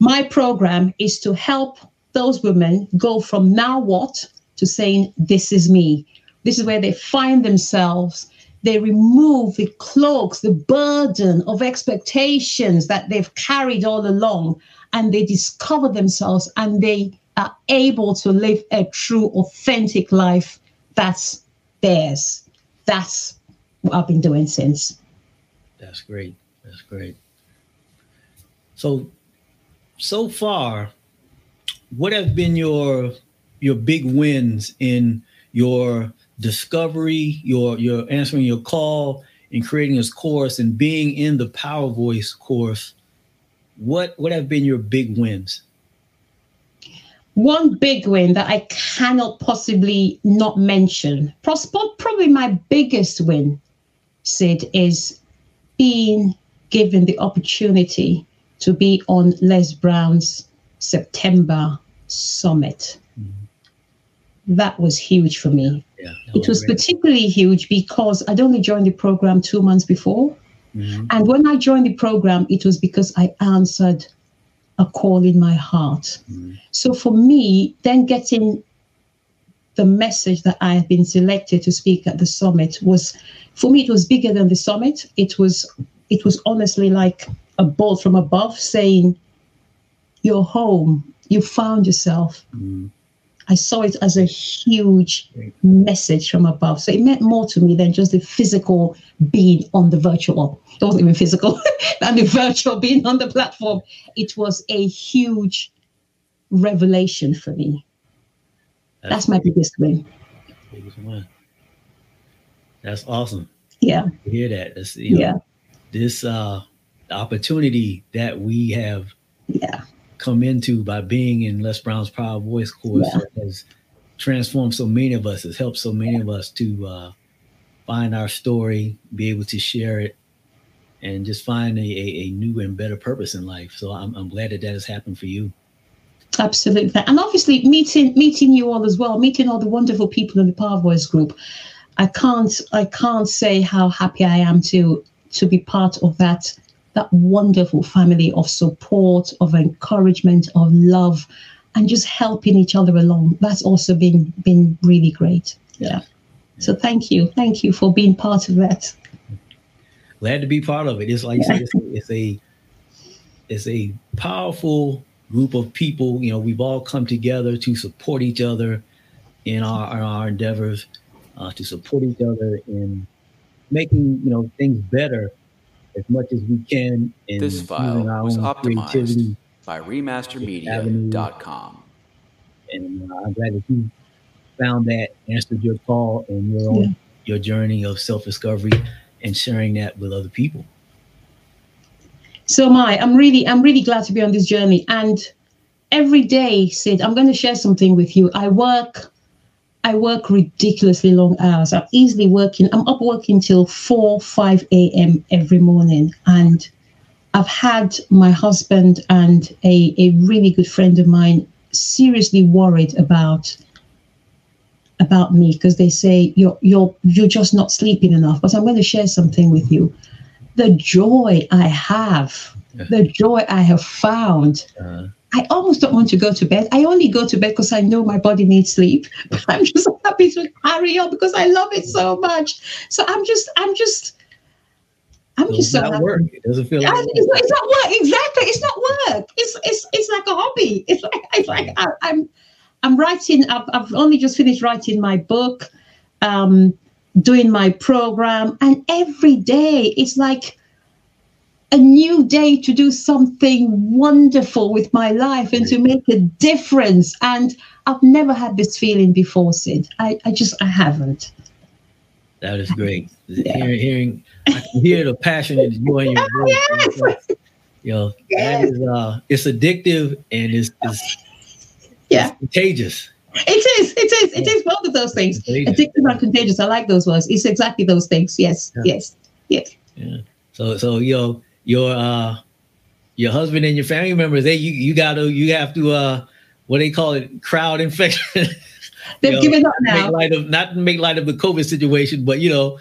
My 0.00 0.22
program 0.22 0.92
is 0.98 1.18
to 1.20 1.32
help 1.32 1.78
those 2.12 2.42
women 2.42 2.88
go 2.98 3.20
from 3.20 3.54
now 3.54 3.80
what 3.80 4.28
to 4.56 4.66
saying, 4.66 5.14
this 5.16 5.50
is 5.50 5.70
me. 5.70 6.06
This 6.44 6.58
is 6.58 6.66
where 6.66 6.80
they 6.80 6.92
find 6.92 7.42
themselves. 7.42 8.30
They 8.64 8.78
remove 8.78 9.56
the 9.56 9.72
cloaks, 9.78 10.40
the 10.40 10.52
burden 10.52 11.42
of 11.46 11.62
expectations 11.62 12.86
that 12.86 13.08
they've 13.08 13.34
carried 13.34 13.86
all 13.86 14.06
along, 14.06 14.60
and 14.92 15.14
they 15.14 15.24
discover 15.24 15.88
themselves 15.88 16.52
and 16.58 16.82
they 16.82 17.18
are 17.38 17.56
able 17.70 18.14
to 18.16 18.30
live 18.30 18.62
a 18.72 18.84
true, 18.92 19.28
authentic 19.28 20.12
life 20.12 20.60
that's 20.96 21.42
theirs. 21.80 22.46
That's 22.84 23.36
what 23.80 23.94
I've 23.94 24.06
been 24.06 24.20
doing 24.20 24.46
since. 24.46 24.98
That's 25.78 26.02
great. 26.02 26.36
That's 26.64 26.82
great. 26.82 27.16
So, 28.74 29.06
so 29.98 30.28
far, 30.28 30.90
what 31.96 32.12
have 32.12 32.34
been 32.34 32.56
your 32.56 33.12
your 33.60 33.74
big 33.74 34.04
wins 34.04 34.74
in 34.80 35.22
your 35.52 36.12
discovery, 36.40 37.40
your 37.44 37.78
your 37.78 38.06
answering 38.10 38.44
your 38.44 38.60
call, 38.60 39.24
and 39.52 39.66
creating 39.66 39.96
this 39.96 40.12
course, 40.12 40.58
and 40.58 40.76
being 40.76 41.14
in 41.14 41.36
the 41.36 41.48
Power 41.48 41.90
Voice 41.90 42.32
course? 42.32 42.94
What 43.76 44.18
what 44.18 44.32
have 44.32 44.48
been 44.48 44.64
your 44.64 44.78
big 44.78 45.18
wins? 45.18 45.62
One 47.34 47.74
big 47.76 48.06
win 48.06 48.34
that 48.34 48.50
I 48.50 48.66
cannot 48.68 49.40
possibly 49.40 50.20
not 50.22 50.58
mention, 50.58 51.32
probably 51.42 52.28
my 52.28 52.50
biggest 52.68 53.22
win, 53.22 53.58
Sid, 54.22 54.68
is 54.74 55.18
being 55.78 56.34
given 56.72 57.04
the 57.04 57.18
opportunity 57.18 58.26
to 58.58 58.72
be 58.72 59.02
on 59.06 59.34
Les 59.42 59.74
Brown's 59.74 60.48
September 60.78 61.78
summit. 62.08 62.98
Mm-hmm. 63.20 64.54
That 64.56 64.80
was 64.80 64.98
huge 64.98 65.38
for 65.38 65.50
me. 65.50 65.84
Yeah, 65.98 66.14
it 66.34 66.48
was 66.48 66.64
great. 66.64 66.76
particularly 66.76 67.28
huge 67.28 67.68
because 67.68 68.24
I'd 68.26 68.40
only 68.40 68.60
joined 68.60 68.86
the 68.86 68.90
program 68.90 69.40
two 69.40 69.62
months 69.62 69.84
before. 69.84 70.34
Mm-hmm. 70.74 71.06
And 71.10 71.28
when 71.28 71.46
I 71.46 71.56
joined 71.56 71.86
the 71.86 71.94
program, 71.94 72.46
it 72.48 72.64
was 72.64 72.78
because 72.78 73.12
I 73.16 73.34
answered 73.40 74.06
a 74.78 74.86
call 74.86 75.22
in 75.24 75.38
my 75.38 75.54
heart. 75.54 76.18
Mm-hmm. 76.30 76.54
So 76.70 76.94
for 76.94 77.12
me, 77.12 77.76
then 77.82 78.06
getting 78.06 78.62
the 79.74 79.84
message 79.84 80.42
that 80.42 80.56
I 80.60 80.74
had 80.74 80.88
been 80.88 81.04
selected 81.04 81.62
to 81.62 81.72
speak 81.72 82.06
at 82.06 82.18
the 82.18 82.26
summit 82.26 82.78
was, 82.82 83.16
for 83.54 83.70
me, 83.70 83.84
it 83.84 83.90
was 83.90 84.06
bigger 84.06 84.32
than 84.32 84.48
the 84.48 84.56
summit. 84.56 85.06
It 85.16 85.38
was 85.38 85.70
it 86.12 86.26
was 86.26 86.42
honestly 86.44 86.90
like 86.90 87.26
a 87.58 87.64
bolt 87.64 88.02
from 88.02 88.14
above 88.14 88.58
saying, 88.60 89.18
You're 90.20 90.44
home, 90.44 91.14
you 91.28 91.40
found 91.40 91.86
yourself. 91.86 92.44
Mm. 92.54 92.90
I 93.48 93.54
saw 93.54 93.80
it 93.80 93.96
as 94.02 94.16
a 94.16 94.24
huge 94.24 95.30
message 95.62 96.30
from 96.30 96.44
above. 96.44 96.80
So 96.80 96.92
it 96.92 97.00
meant 97.00 97.22
more 97.22 97.46
to 97.46 97.60
me 97.60 97.74
than 97.74 97.92
just 97.92 98.12
the 98.12 98.20
physical 98.20 98.94
being 99.30 99.64
on 99.72 99.88
the 99.90 99.98
virtual. 99.98 100.60
It 100.80 100.84
wasn't 100.84 101.02
even 101.02 101.14
physical, 101.14 101.60
than 102.00 102.16
the 102.16 102.26
virtual 102.26 102.78
being 102.78 103.06
on 103.06 103.18
the 103.18 103.28
platform. 103.28 103.80
It 104.14 104.36
was 104.36 104.64
a 104.68 104.86
huge 104.86 105.72
revelation 106.50 107.34
for 107.34 107.52
me. 107.52 107.84
That's, 109.02 109.14
That's 109.14 109.28
my 109.28 109.40
biggest 109.42 109.74
win. 109.78 110.06
Biggest 110.70 110.98
win. 110.98 111.26
That's 112.82 113.04
awesome. 113.08 113.48
Yeah. 113.80 114.06
Hear 114.24 114.48
that. 114.50 114.74
That's, 114.76 114.94
you 114.96 115.14
know, 115.14 115.20
yeah 115.20 115.38
this 115.92 116.24
uh, 116.24 116.62
opportunity 117.10 118.04
that 118.12 118.40
we 118.40 118.70
have 118.70 119.08
yeah. 119.46 119.82
come 120.18 120.42
into 120.42 120.82
by 120.82 121.00
being 121.00 121.42
in 121.42 121.60
Les 121.60 121.80
Brown's 121.80 122.10
Power 122.10 122.40
Voice 122.40 122.70
course 122.70 123.08
yeah. 123.12 123.42
has 123.42 123.64
transformed 124.18 124.74
so 124.74 124.86
many 124.86 125.14
of 125.14 125.26
us, 125.26 125.42
has 125.42 125.56
helped 125.56 125.78
so 125.78 125.92
many 125.92 126.16
of 126.20 126.28
us 126.28 126.50
to 126.50 126.86
uh, 126.86 127.12
find 127.86 128.14
our 128.14 128.28
story, 128.28 128.98
be 129.14 129.28
able 129.30 129.44
to 129.44 129.58
share 129.58 130.00
it, 130.00 130.16
and 131.02 131.26
just 131.26 131.44
find 131.44 131.78
a, 131.78 131.82
a, 131.82 132.26
a 132.26 132.30
new 132.30 132.60
and 132.60 132.76
better 132.76 132.96
purpose 132.96 133.34
in 133.34 133.44
life. 133.44 133.72
So 133.72 133.92
I'm, 133.92 134.14
I'm 134.14 134.28
glad 134.28 134.50
that 134.50 134.60
that 134.62 134.72
has 134.72 134.86
happened 134.86 135.18
for 135.18 135.26
you. 135.26 135.52
Absolutely, 136.38 137.02
and 137.06 137.20
obviously 137.20 137.62
meeting 137.64 138.14
meeting 138.14 138.54
you 138.54 138.72
all 138.72 138.86
as 138.86 138.96
well, 138.96 139.18
meeting 139.18 139.50
all 139.50 139.58
the 139.58 139.68
wonderful 139.68 140.08
people 140.08 140.40
in 140.40 140.46
the 140.46 140.54
Power 140.54 140.80
Voice 140.80 141.04
group. 141.04 141.36
I 141.98 142.06
can't 142.06 142.58
I 142.72 142.86
can't 142.86 143.28
say 143.28 143.60
how 143.60 143.90
happy 143.90 144.24
I 144.24 144.38
am 144.38 144.62
to 144.62 145.04
to 145.32 145.46
be 145.46 145.58
part 145.58 145.98
of 146.02 146.18
that 146.18 146.54
that 146.94 147.10
wonderful 147.12 147.82
family 147.82 148.32
of 148.32 148.48
support, 148.48 149.32
of 149.40 149.54
encouragement, 149.54 150.48
of 150.54 150.72
love, 150.72 151.26
and 151.74 151.88
just 151.88 152.06
helping 152.06 152.56
each 152.56 152.74
other 152.74 152.96
along. 152.96 153.38
That's 153.40 153.62
also 153.62 153.94
been 153.94 154.32
been 154.44 154.78
really 154.82 155.10
great. 155.10 155.56
Yeah. 155.78 155.88
yeah. 155.88 156.00
So 156.58 156.74
thank 156.74 157.10
you, 157.10 157.28
thank 157.34 157.64
you 157.64 157.72
for 157.72 157.92
being 157.92 158.14
part 158.14 158.48
of 158.48 158.56
that. 158.56 158.94
Glad 160.20 160.42
to 160.42 160.46
be 160.46 160.60
part 160.60 160.86
of 160.86 161.00
it. 161.00 161.10
It's 161.10 161.24
like 161.24 161.40
yeah. 161.40 161.58
it's, 161.60 161.72
it's 161.74 162.10
a 162.10 162.40
it's 163.48 163.66
a 163.66 163.92
powerful 164.16 165.04
group 165.30 165.54
of 165.54 165.72
people. 165.72 166.22
You 166.22 166.32
know, 166.32 166.38
we've 166.38 166.60
all 166.60 166.80
come 166.80 167.06
together 167.06 167.56
to 167.56 167.74
support 167.74 168.22
each 168.22 168.40
other 168.40 168.82
in 169.44 169.62
our 169.62 169.96
in 169.96 170.02
our 170.02 170.28
endeavors, 170.28 170.86
uh, 171.36 171.50
to 171.52 171.64
support 171.64 172.02
each 172.02 172.20
other 172.20 172.60
in 172.68 173.06
making 173.72 174.20
you 174.22 174.30
know 174.30 174.48
things 174.58 174.78
better 174.92 175.32
as 175.96 176.04
much 176.08 176.26
as 176.32 176.40
we 176.42 176.58
can. 176.58 177.12
In 177.26 177.40
this 177.40 177.62
file 177.62 178.04
was 178.22 178.38
optimized 178.38 179.36
by 179.64 179.80
remastermedia.com. 179.80 181.82
and 182.72 183.10
uh, 183.10 183.16
I'm 183.16 183.32
glad 183.32 183.54
that 183.54 183.62
you 183.68 183.90
found 184.58 184.86
that, 184.86 185.10
answered 185.28 185.62
your 185.62 185.78
call, 185.86 186.26
and 186.28 186.52
your 186.52 186.70
own, 186.70 186.82
yeah. 186.82 186.88
your 187.24 187.38
journey 187.38 187.84
of 187.84 187.98
self 187.98 188.24
discovery, 188.24 188.72
and 189.22 189.36
sharing 189.36 189.74
that 189.74 189.98
with 189.98 190.12
other 190.12 190.28
people. 190.28 190.64
So 192.46 192.66
am 192.66 192.76
I. 192.76 192.98
I'm 192.98 193.16
really, 193.16 193.46
I'm 193.46 193.62
really 193.62 193.82
glad 193.82 194.04
to 194.04 194.12
be 194.12 194.20
on 194.20 194.32
this 194.32 194.46
journey. 194.46 194.84
And 194.88 195.18
every 195.90 196.22
day, 196.22 196.68
Sid, 196.68 197.00
I'm 197.00 197.14
going 197.14 197.28
to 197.28 197.34
share 197.34 197.54
something 197.54 197.96
with 197.96 198.16
you. 198.16 198.30
I 198.34 198.48
work 198.48 199.11
I 199.84 199.94
work 199.96 200.30
ridiculously 200.30 201.12
long 201.12 201.36
hours. 201.40 201.72
I'm 201.72 201.86
easily 201.92 202.28
working, 202.28 202.68
I'm 202.72 202.86
up 202.86 203.00
working 203.00 203.40
till 203.40 203.66
4, 203.66 204.20
5 204.20 204.66
a.m. 204.70 205.24
every 205.30 205.58
morning. 205.58 206.14
And 206.26 206.68
I've 207.34 207.48
had 207.48 207.96
my 208.10 208.30
husband 208.30 209.00
and 209.10 209.54
a, 209.64 209.94
a 209.98 210.10
really 210.10 210.50
good 210.50 210.68
friend 210.68 210.98
of 210.98 211.06
mine 211.06 211.46
seriously 211.72 212.42
worried 212.42 212.96
about 212.98 213.56
about 215.00 215.34
me 215.34 215.52
because 215.52 215.78
they 215.78 215.88
say 215.88 216.32
you're 216.36 216.56
you're 216.60 216.94
you're 217.02 217.26
just 217.26 217.52
not 217.54 217.72
sleeping 217.72 218.12
enough. 218.12 218.40
But 218.40 218.54
I'm 218.54 218.62
going 218.62 218.76
to 218.76 218.82
share 218.82 219.08
something 219.08 219.50
with 219.50 219.72
you. 219.72 219.92
The 220.54 220.70
joy 220.70 221.48
I 221.50 221.66
have, 221.66 222.54
the 222.74 223.02
joy 223.02 223.44
I 223.48 223.62
have 223.62 223.82
found. 223.82 224.66
Uh-huh 224.78 225.08
I 225.34 225.46
almost 225.50 225.80
don't 225.80 225.94
want 225.94 226.08
to 226.10 226.16
go 226.16 226.32
to 226.32 226.44
bed. 226.44 226.68
I 226.72 226.84
only 226.84 227.08
go 227.08 227.26
to 227.26 227.36
bed 227.36 227.50
because 227.50 227.72
I 227.72 227.80
know 227.80 228.04
my 228.04 228.18
body 228.18 228.44
needs 228.44 228.72
sleep. 228.72 229.06
But 229.30 229.44
I'm 229.48 229.64
just 229.64 229.88
happy 230.04 230.30
to 230.32 230.48
carry 230.64 230.98
on 230.98 231.10
because 231.10 231.32
I 231.34 231.46
love 231.46 231.72
it 231.72 231.86
so 231.86 232.16
much. 232.16 232.86
So 232.90 233.04
I'm 233.08 233.24
just, 233.24 233.48
I'm 233.56 233.74
just, 233.74 234.22
I'm 235.38 235.48
it 235.48 235.56
just 235.56 235.72
so 235.72 235.80
happy. 235.80 236.02
Work. 236.02 236.22
It 236.32 236.42
doesn't 236.42 236.66
feel 236.66 236.82
like 236.82 236.92
it's, 236.92 237.26
not, 237.26 237.38
it's, 237.38 237.50
not 237.50 237.68
work. 237.68 238.00
Exactly. 238.00 238.44
It's 238.44 238.60
not 238.60 238.76
work. 238.76 239.28
It's 239.36 239.58
it's 239.64 239.86
it's 239.92 240.08
like 240.10 240.26
a 240.26 240.34
hobby. 240.34 240.84
It's 240.88 241.02
like 241.02 241.24
it's 241.34 241.48
like 241.48 241.70
I, 241.78 241.84
am 241.84 241.92
I'm, 242.02 242.28
I'm 242.82 242.96
writing. 242.98 243.48
I've 243.48 243.68
I've 243.72 243.92
only 243.94 244.18
just 244.18 244.36
finished 244.36 244.62
writing 244.62 245.00
my 245.00 245.16
book, 245.16 245.70
um, 246.20 246.76
doing 247.20 247.50
my 247.50 247.70
program, 247.70 248.58
and 248.60 248.84
every 248.88 249.36
day 249.36 249.94
it's 249.96 250.18
like 250.18 250.58
a 251.72 251.76
new 251.78 252.24
day 252.24 252.60
to 252.60 252.72
do 252.72 252.92
something 252.92 253.96
wonderful 253.96 254.72
with 254.72 254.92
my 254.92 255.10
life 255.10 255.52
and 255.54 255.66
to 255.66 255.78
make 255.78 256.06
a 256.08 256.20
difference. 256.20 257.16
And 257.22 257.56
I've 257.86 258.02
never 258.02 258.34
had 258.34 258.58
this 258.58 258.78
feeling 258.78 259.12
before, 259.12 259.54
Sid. 259.54 259.88
I, 259.98 260.20
I 260.26 260.32
just, 260.32 260.60
I 260.62 260.66
haven't. 260.66 261.32
That 262.40 262.60
is 262.60 262.70
great. 262.70 263.10
Yeah. 263.28 263.56
Hearing, 263.56 263.78
hearing, 263.80 264.24
I 264.48 264.50
can 264.52 264.80
hear 264.82 265.04
the 265.04 265.14
passion 265.14 265.58
and 265.58 265.72
joy 265.86 266.00
in 266.00 266.12
your 266.12 266.28
voice. 266.98 267.24
yes. 267.28 267.38
You 267.82 267.92
know, 267.94 268.12
yes. 268.28 268.60
that 268.60 268.68
is, 268.68 268.82
uh, 268.82 269.20
it's 269.30 269.44
addictive 269.44 270.22
and 270.30 270.52
it's, 270.52 270.70
it's, 270.82 271.16
yeah. 272.10 272.28
It's 272.28 272.38
contagious. 272.38 273.10
It 273.34 273.80
is. 273.80 273.94
It 273.96 274.12
is. 274.12 274.32
It 274.34 274.46
is 274.46 274.62
both 274.64 274.86
of 274.86 274.92
those 274.92 275.14
things. 275.14 275.42
Addictive 275.44 275.92
and 275.96 276.20
contagious. 276.20 276.60
I 276.60 276.66
like 276.66 276.88
those 276.88 277.06
words. 277.06 277.26
It's 277.30 277.46
exactly 277.46 277.86
those 277.86 278.06
things. 278.06 278.38
Yes. 278.38 278.70
Yeah. 278.76 278.82
Yes. 278.84 279.16
Yes. 279.48 279.76
Yeah. 279.96 280.16
So, 280.52 280.76
so 280.76 280.98
you 280.98 281.16
know, 281.16 281.42
your 281.64 281.94
uh 281.94 282.36
your 283.16 283.32
husband 283.32 283.64
and 283.64 283.76
your 283.76 283.84
family 283.84 284.14
members, 284.14 284.44
they 284.44 284.54
you 284.54 284.72
you 284.72 284.94
gotta 284.94 285.30
you 285.30 285.52
have 285.54 285.74
to 285.74 285.90
uh 285.90 286.26
what 286.66 286.78
they 286.78 286.90
call 286.90 287.12
it 287.12 287.42
crowd 287.42 287.80
infection. 287.80 288.46
They've 289.20 289.34
know, 289.34 289.42
given 289.42 289.66
up 289.66 289.74
now. 289.80 290.04
Make 290.04 290.12
light 290.12 290.32
of 290.32 290.48
not 290.48 290.76
make 290.76 290.98
light 290.98 291.18
of 291.18 291.26
the 291.26 291.32
COVID 291.32 291.68
situation, 291.68 292.24
but 292.24 292.40
you 292.40 292.50
know, 292.50 292.78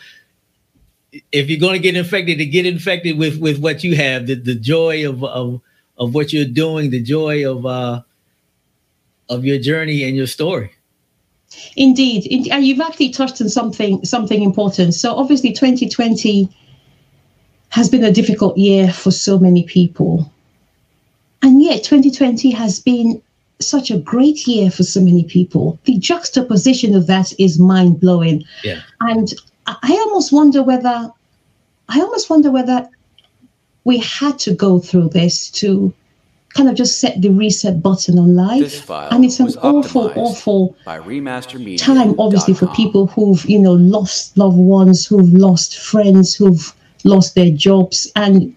if 1.31 1.49
you're 1.49 1.59
going 1.59 1.73
to 1.73 1.79
get 1.79 1.95
infected, 1.95 2.37
to 2.37 2.45
get 2.45 2.65
infected 2.65 3.17
with 3.17 3.39
with 3.39 3.59
what 3.59 3.83
you 3.83 3.95
have, 3.95 4.27
the, 4.27 4.35
the 4.35 4.55
joy 4.55 5.07
of 5.07 5.23
of 5.23 5.61
of 5.97 6.13
what 6.13 6.31
you're 6.31 6.45
doing, 6.45 6.89
the 6.89 7.01
joy 7.01 7.49
of 7.49 7.65
uh 7.65 8.01
of 9.29 9.45
your 9.45 9.59
journey 9.59 10.03
and 10.03 10.15
your 10.15 10.27
story. 10.27 10.71
Indeed, 11.75 12.49
and 12.49 12.65
you've 12.65 12.79
actually 12.79 13.09
touched 13.09 13.41
on 13.41 13.49
something 13.49 14.05
something 14.05 14.41
important. 14.41 14.93
So 14.93 15.15
obviously, 15.15 15.51
2020 15.51 16.49
has 17.71 17.89
been 17.89 18.03
a 18.03 18.11
difficult 18.11 18.57
year 18.57 18.91
for 18.91 19.11
so 19.11 19.39
many 19.39 19.63
people. 19.63 20.31
And 21.41 21.63
yet, 21.63 21.83
2020 21.83 22.51
has 22.51 22.79
been 22.79 23.21
such 23.59 23.89
a 23.89 23.97
great 23.97 24.45
year 24.45 24.69
for 24.69 24.83
so 24.83 25.01
many 25.01 25.23
people. 25.23 25.79
The 25.85 25.97
juxtaposition 25.97 26.95
of 26.95 27.07
that 27.07 27.33
is 27.39 27.59
mind 27.59 27.99
blowing. 27.99 28.43
Yeah. 28.63 28.81
And 28.99 29.33
I 29.67 29.93
almost 30.05 30.31
wonder 30.31 30.61
whether, 30.63 31.11
I 31.89 32.01
almost 32.01 32.29
wonder 32.29 32.51
whether 32.51 32.87
we 33.83 33.99
had 33.99 34.37
to 34.39 34.53
go 34.53 34.79
through 34.79 35.09
this 35.09 35.49
to 35.51 35.93
kind 36.49 36.67
of 36.67 36.75
just 36.75 36.99
set 36.99 37.21
the 37.21 37.29
reset 37.29 37.81
button 37.81 38.19
on 38.19 38.35
life. 38.35 38.89
and 38.89 39.23
it's 39.23 39.39
an 39.39 39.47
awful, 39.61 40.11
awful 40.15 40.75
time, 40.85 42.19
obviously, 42.19 42.53
for 42.53 42.67
people 42.67 43.07
who've, 43.07 43.45
you 43.45 43.57
know, 43.57 43.73
lost 43.73 44.37
loved 44.37 44.57
ones, 44.57 45.05
who've 45.05 45.33
lost 45.33 45.79
friends, 45.79 46.35
who've 46.35 46.75
lost 47.05 47.35
their 47.35 47.51
jobs. 47.51 48.11
And 48.15 48.55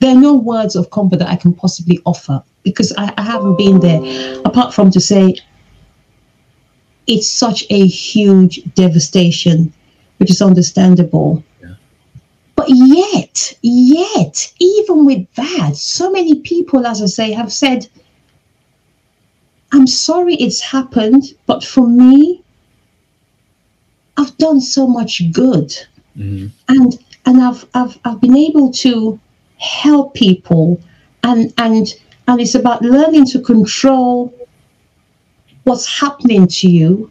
there 0.00 0.16
are 0.16 0.20
no 0.20 0.34
words 0.34 0.76
of 0.76 0.90
comfort 0.90 1.18
that 1.18 1.28
I 1.28 1.36
can 1.36 1.54
possibly 1.54 2.00
offer 2.04 2.42
because 2.62 2.92
I, 2.96 3.12
I 3.16 3.22
haven't 3.22 3.58
been 3.58 3.80
there, 3.80 4.40
apart 4.44 4.72
from 4.72 4.90
to 4.92 5.00
say 5.00 5.36
it's 7.06 7.28
such 7.28 7.64
a 7.70 7.86
huge 7.86 8.62
devastation, 8.74 9.72
which 10.18 10.30
is 10.30 10.40
understandable. 10.40 11.42
But 12.54 12.68
yet, 12.68 13.58
yet, 13.62 14.52
even 14.60 15.04
with 15.04 15.26
that, 15.34 15.74
so 15.74 16.12
many 16.12 16.36
people, 16.36 16.86
as 16.86 17.02
I 17.02 17.06
say, 17.06 17.32
have 17.32 17.52
said, 17.52 17.88
I'm 19.72 19.86
sorry 19.86 20.34
it's 20.34 20.60
happened, 20.60 21.34
but 21.46 21.64
for 21.64 21.88
me, 21.88 22.42
I've 24.16 24.36
done 24.36 24.60
so 24.60 24.86
much 24.86 25.22
good. 25.32 25.70
Mm-hmm. 26.16 26.48
And 26.68 27.01
and 27.26 27.40
I've 27.40 27.64
I've 27.74 27.98
I've 28.04 28.20
been 28.20 28.36
able 28.36 28.72
to 28.72 29.18
help 29.58 30.14
people 30.14 30.80
and 31.22 31.52
and 31.58 31.94
and 32.28 32.40
it's 32.40 32.54
about 32.54 32.82
learning 32.82 33.26
to 33.26 33.40
control 33.40 34.32
what's 35.64 35.86
happening 35.86 36.46
to 36.48 36.68
you 36.68 37.10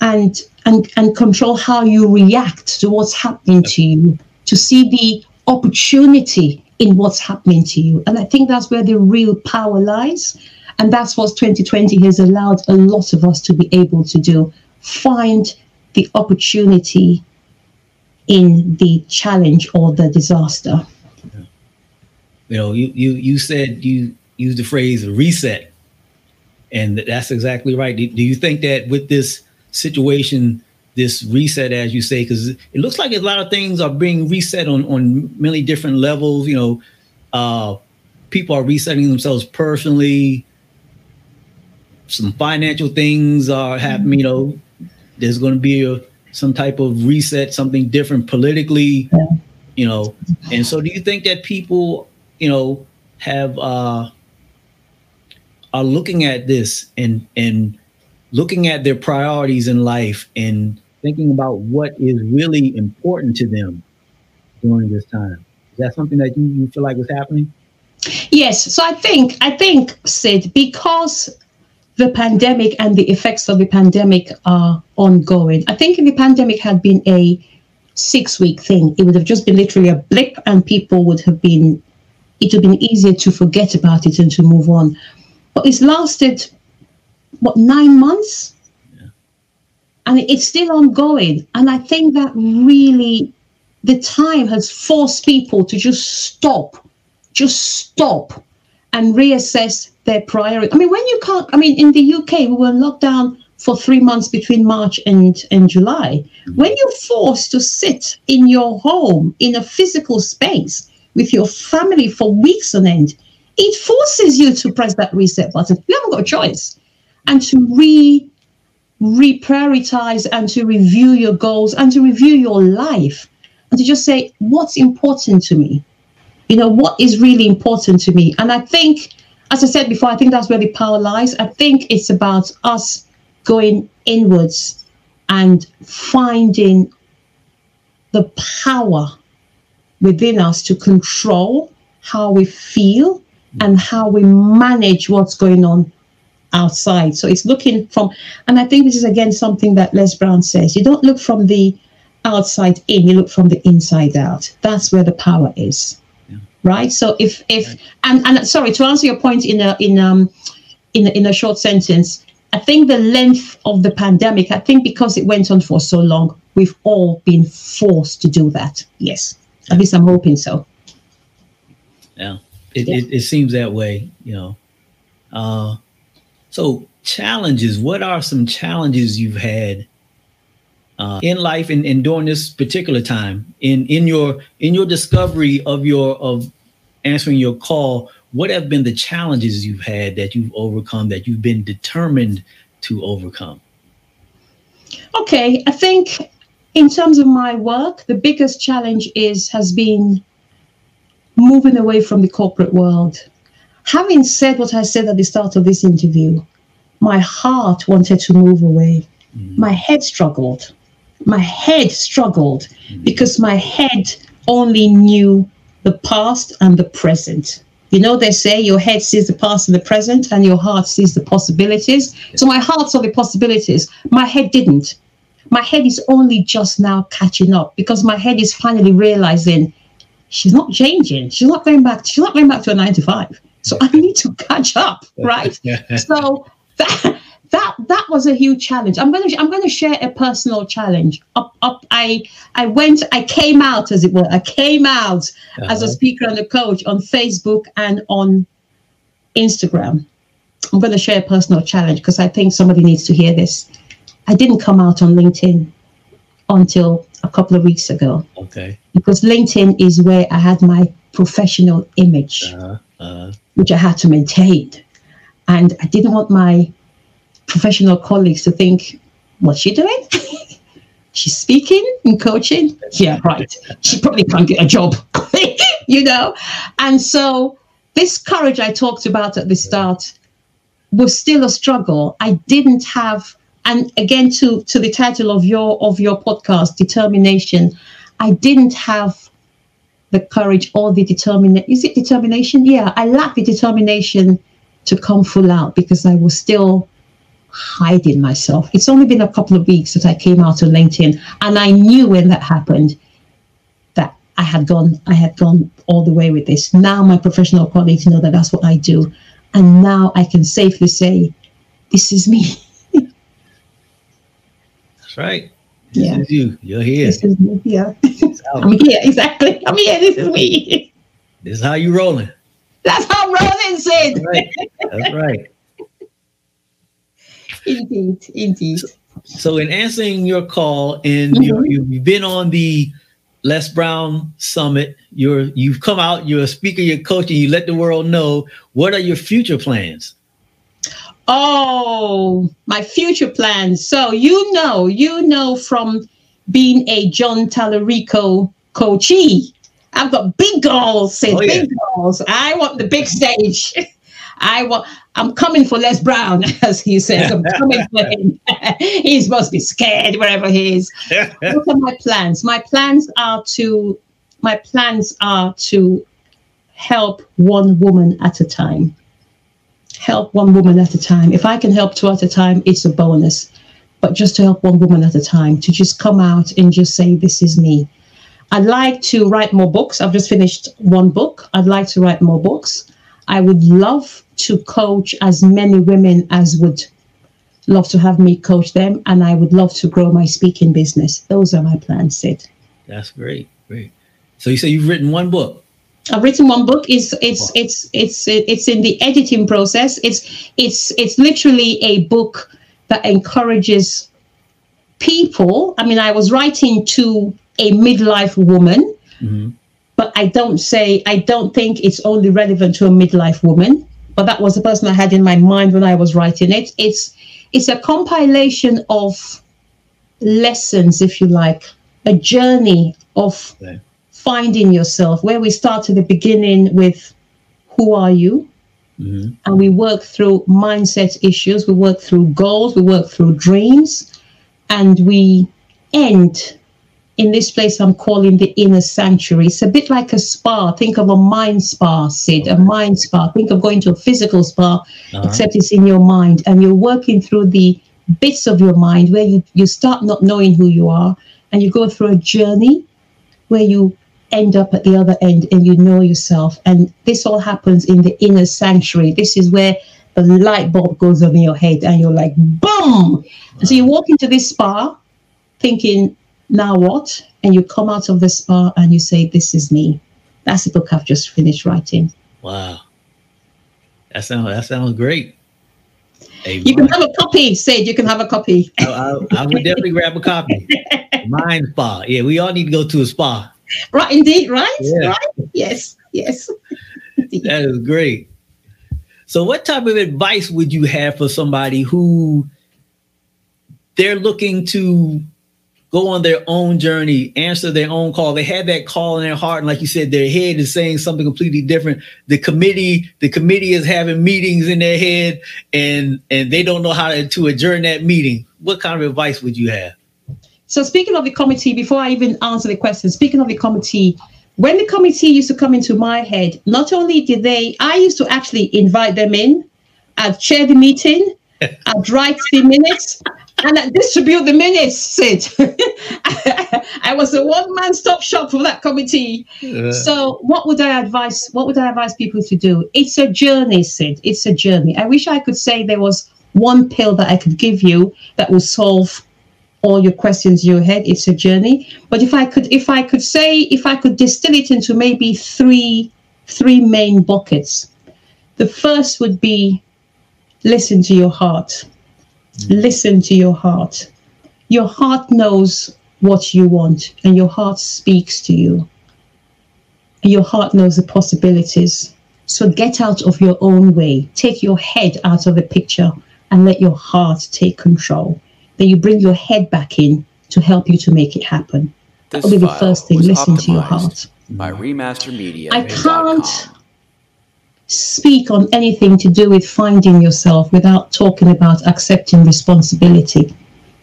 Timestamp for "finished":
380.28-380.68, 471.30-471.64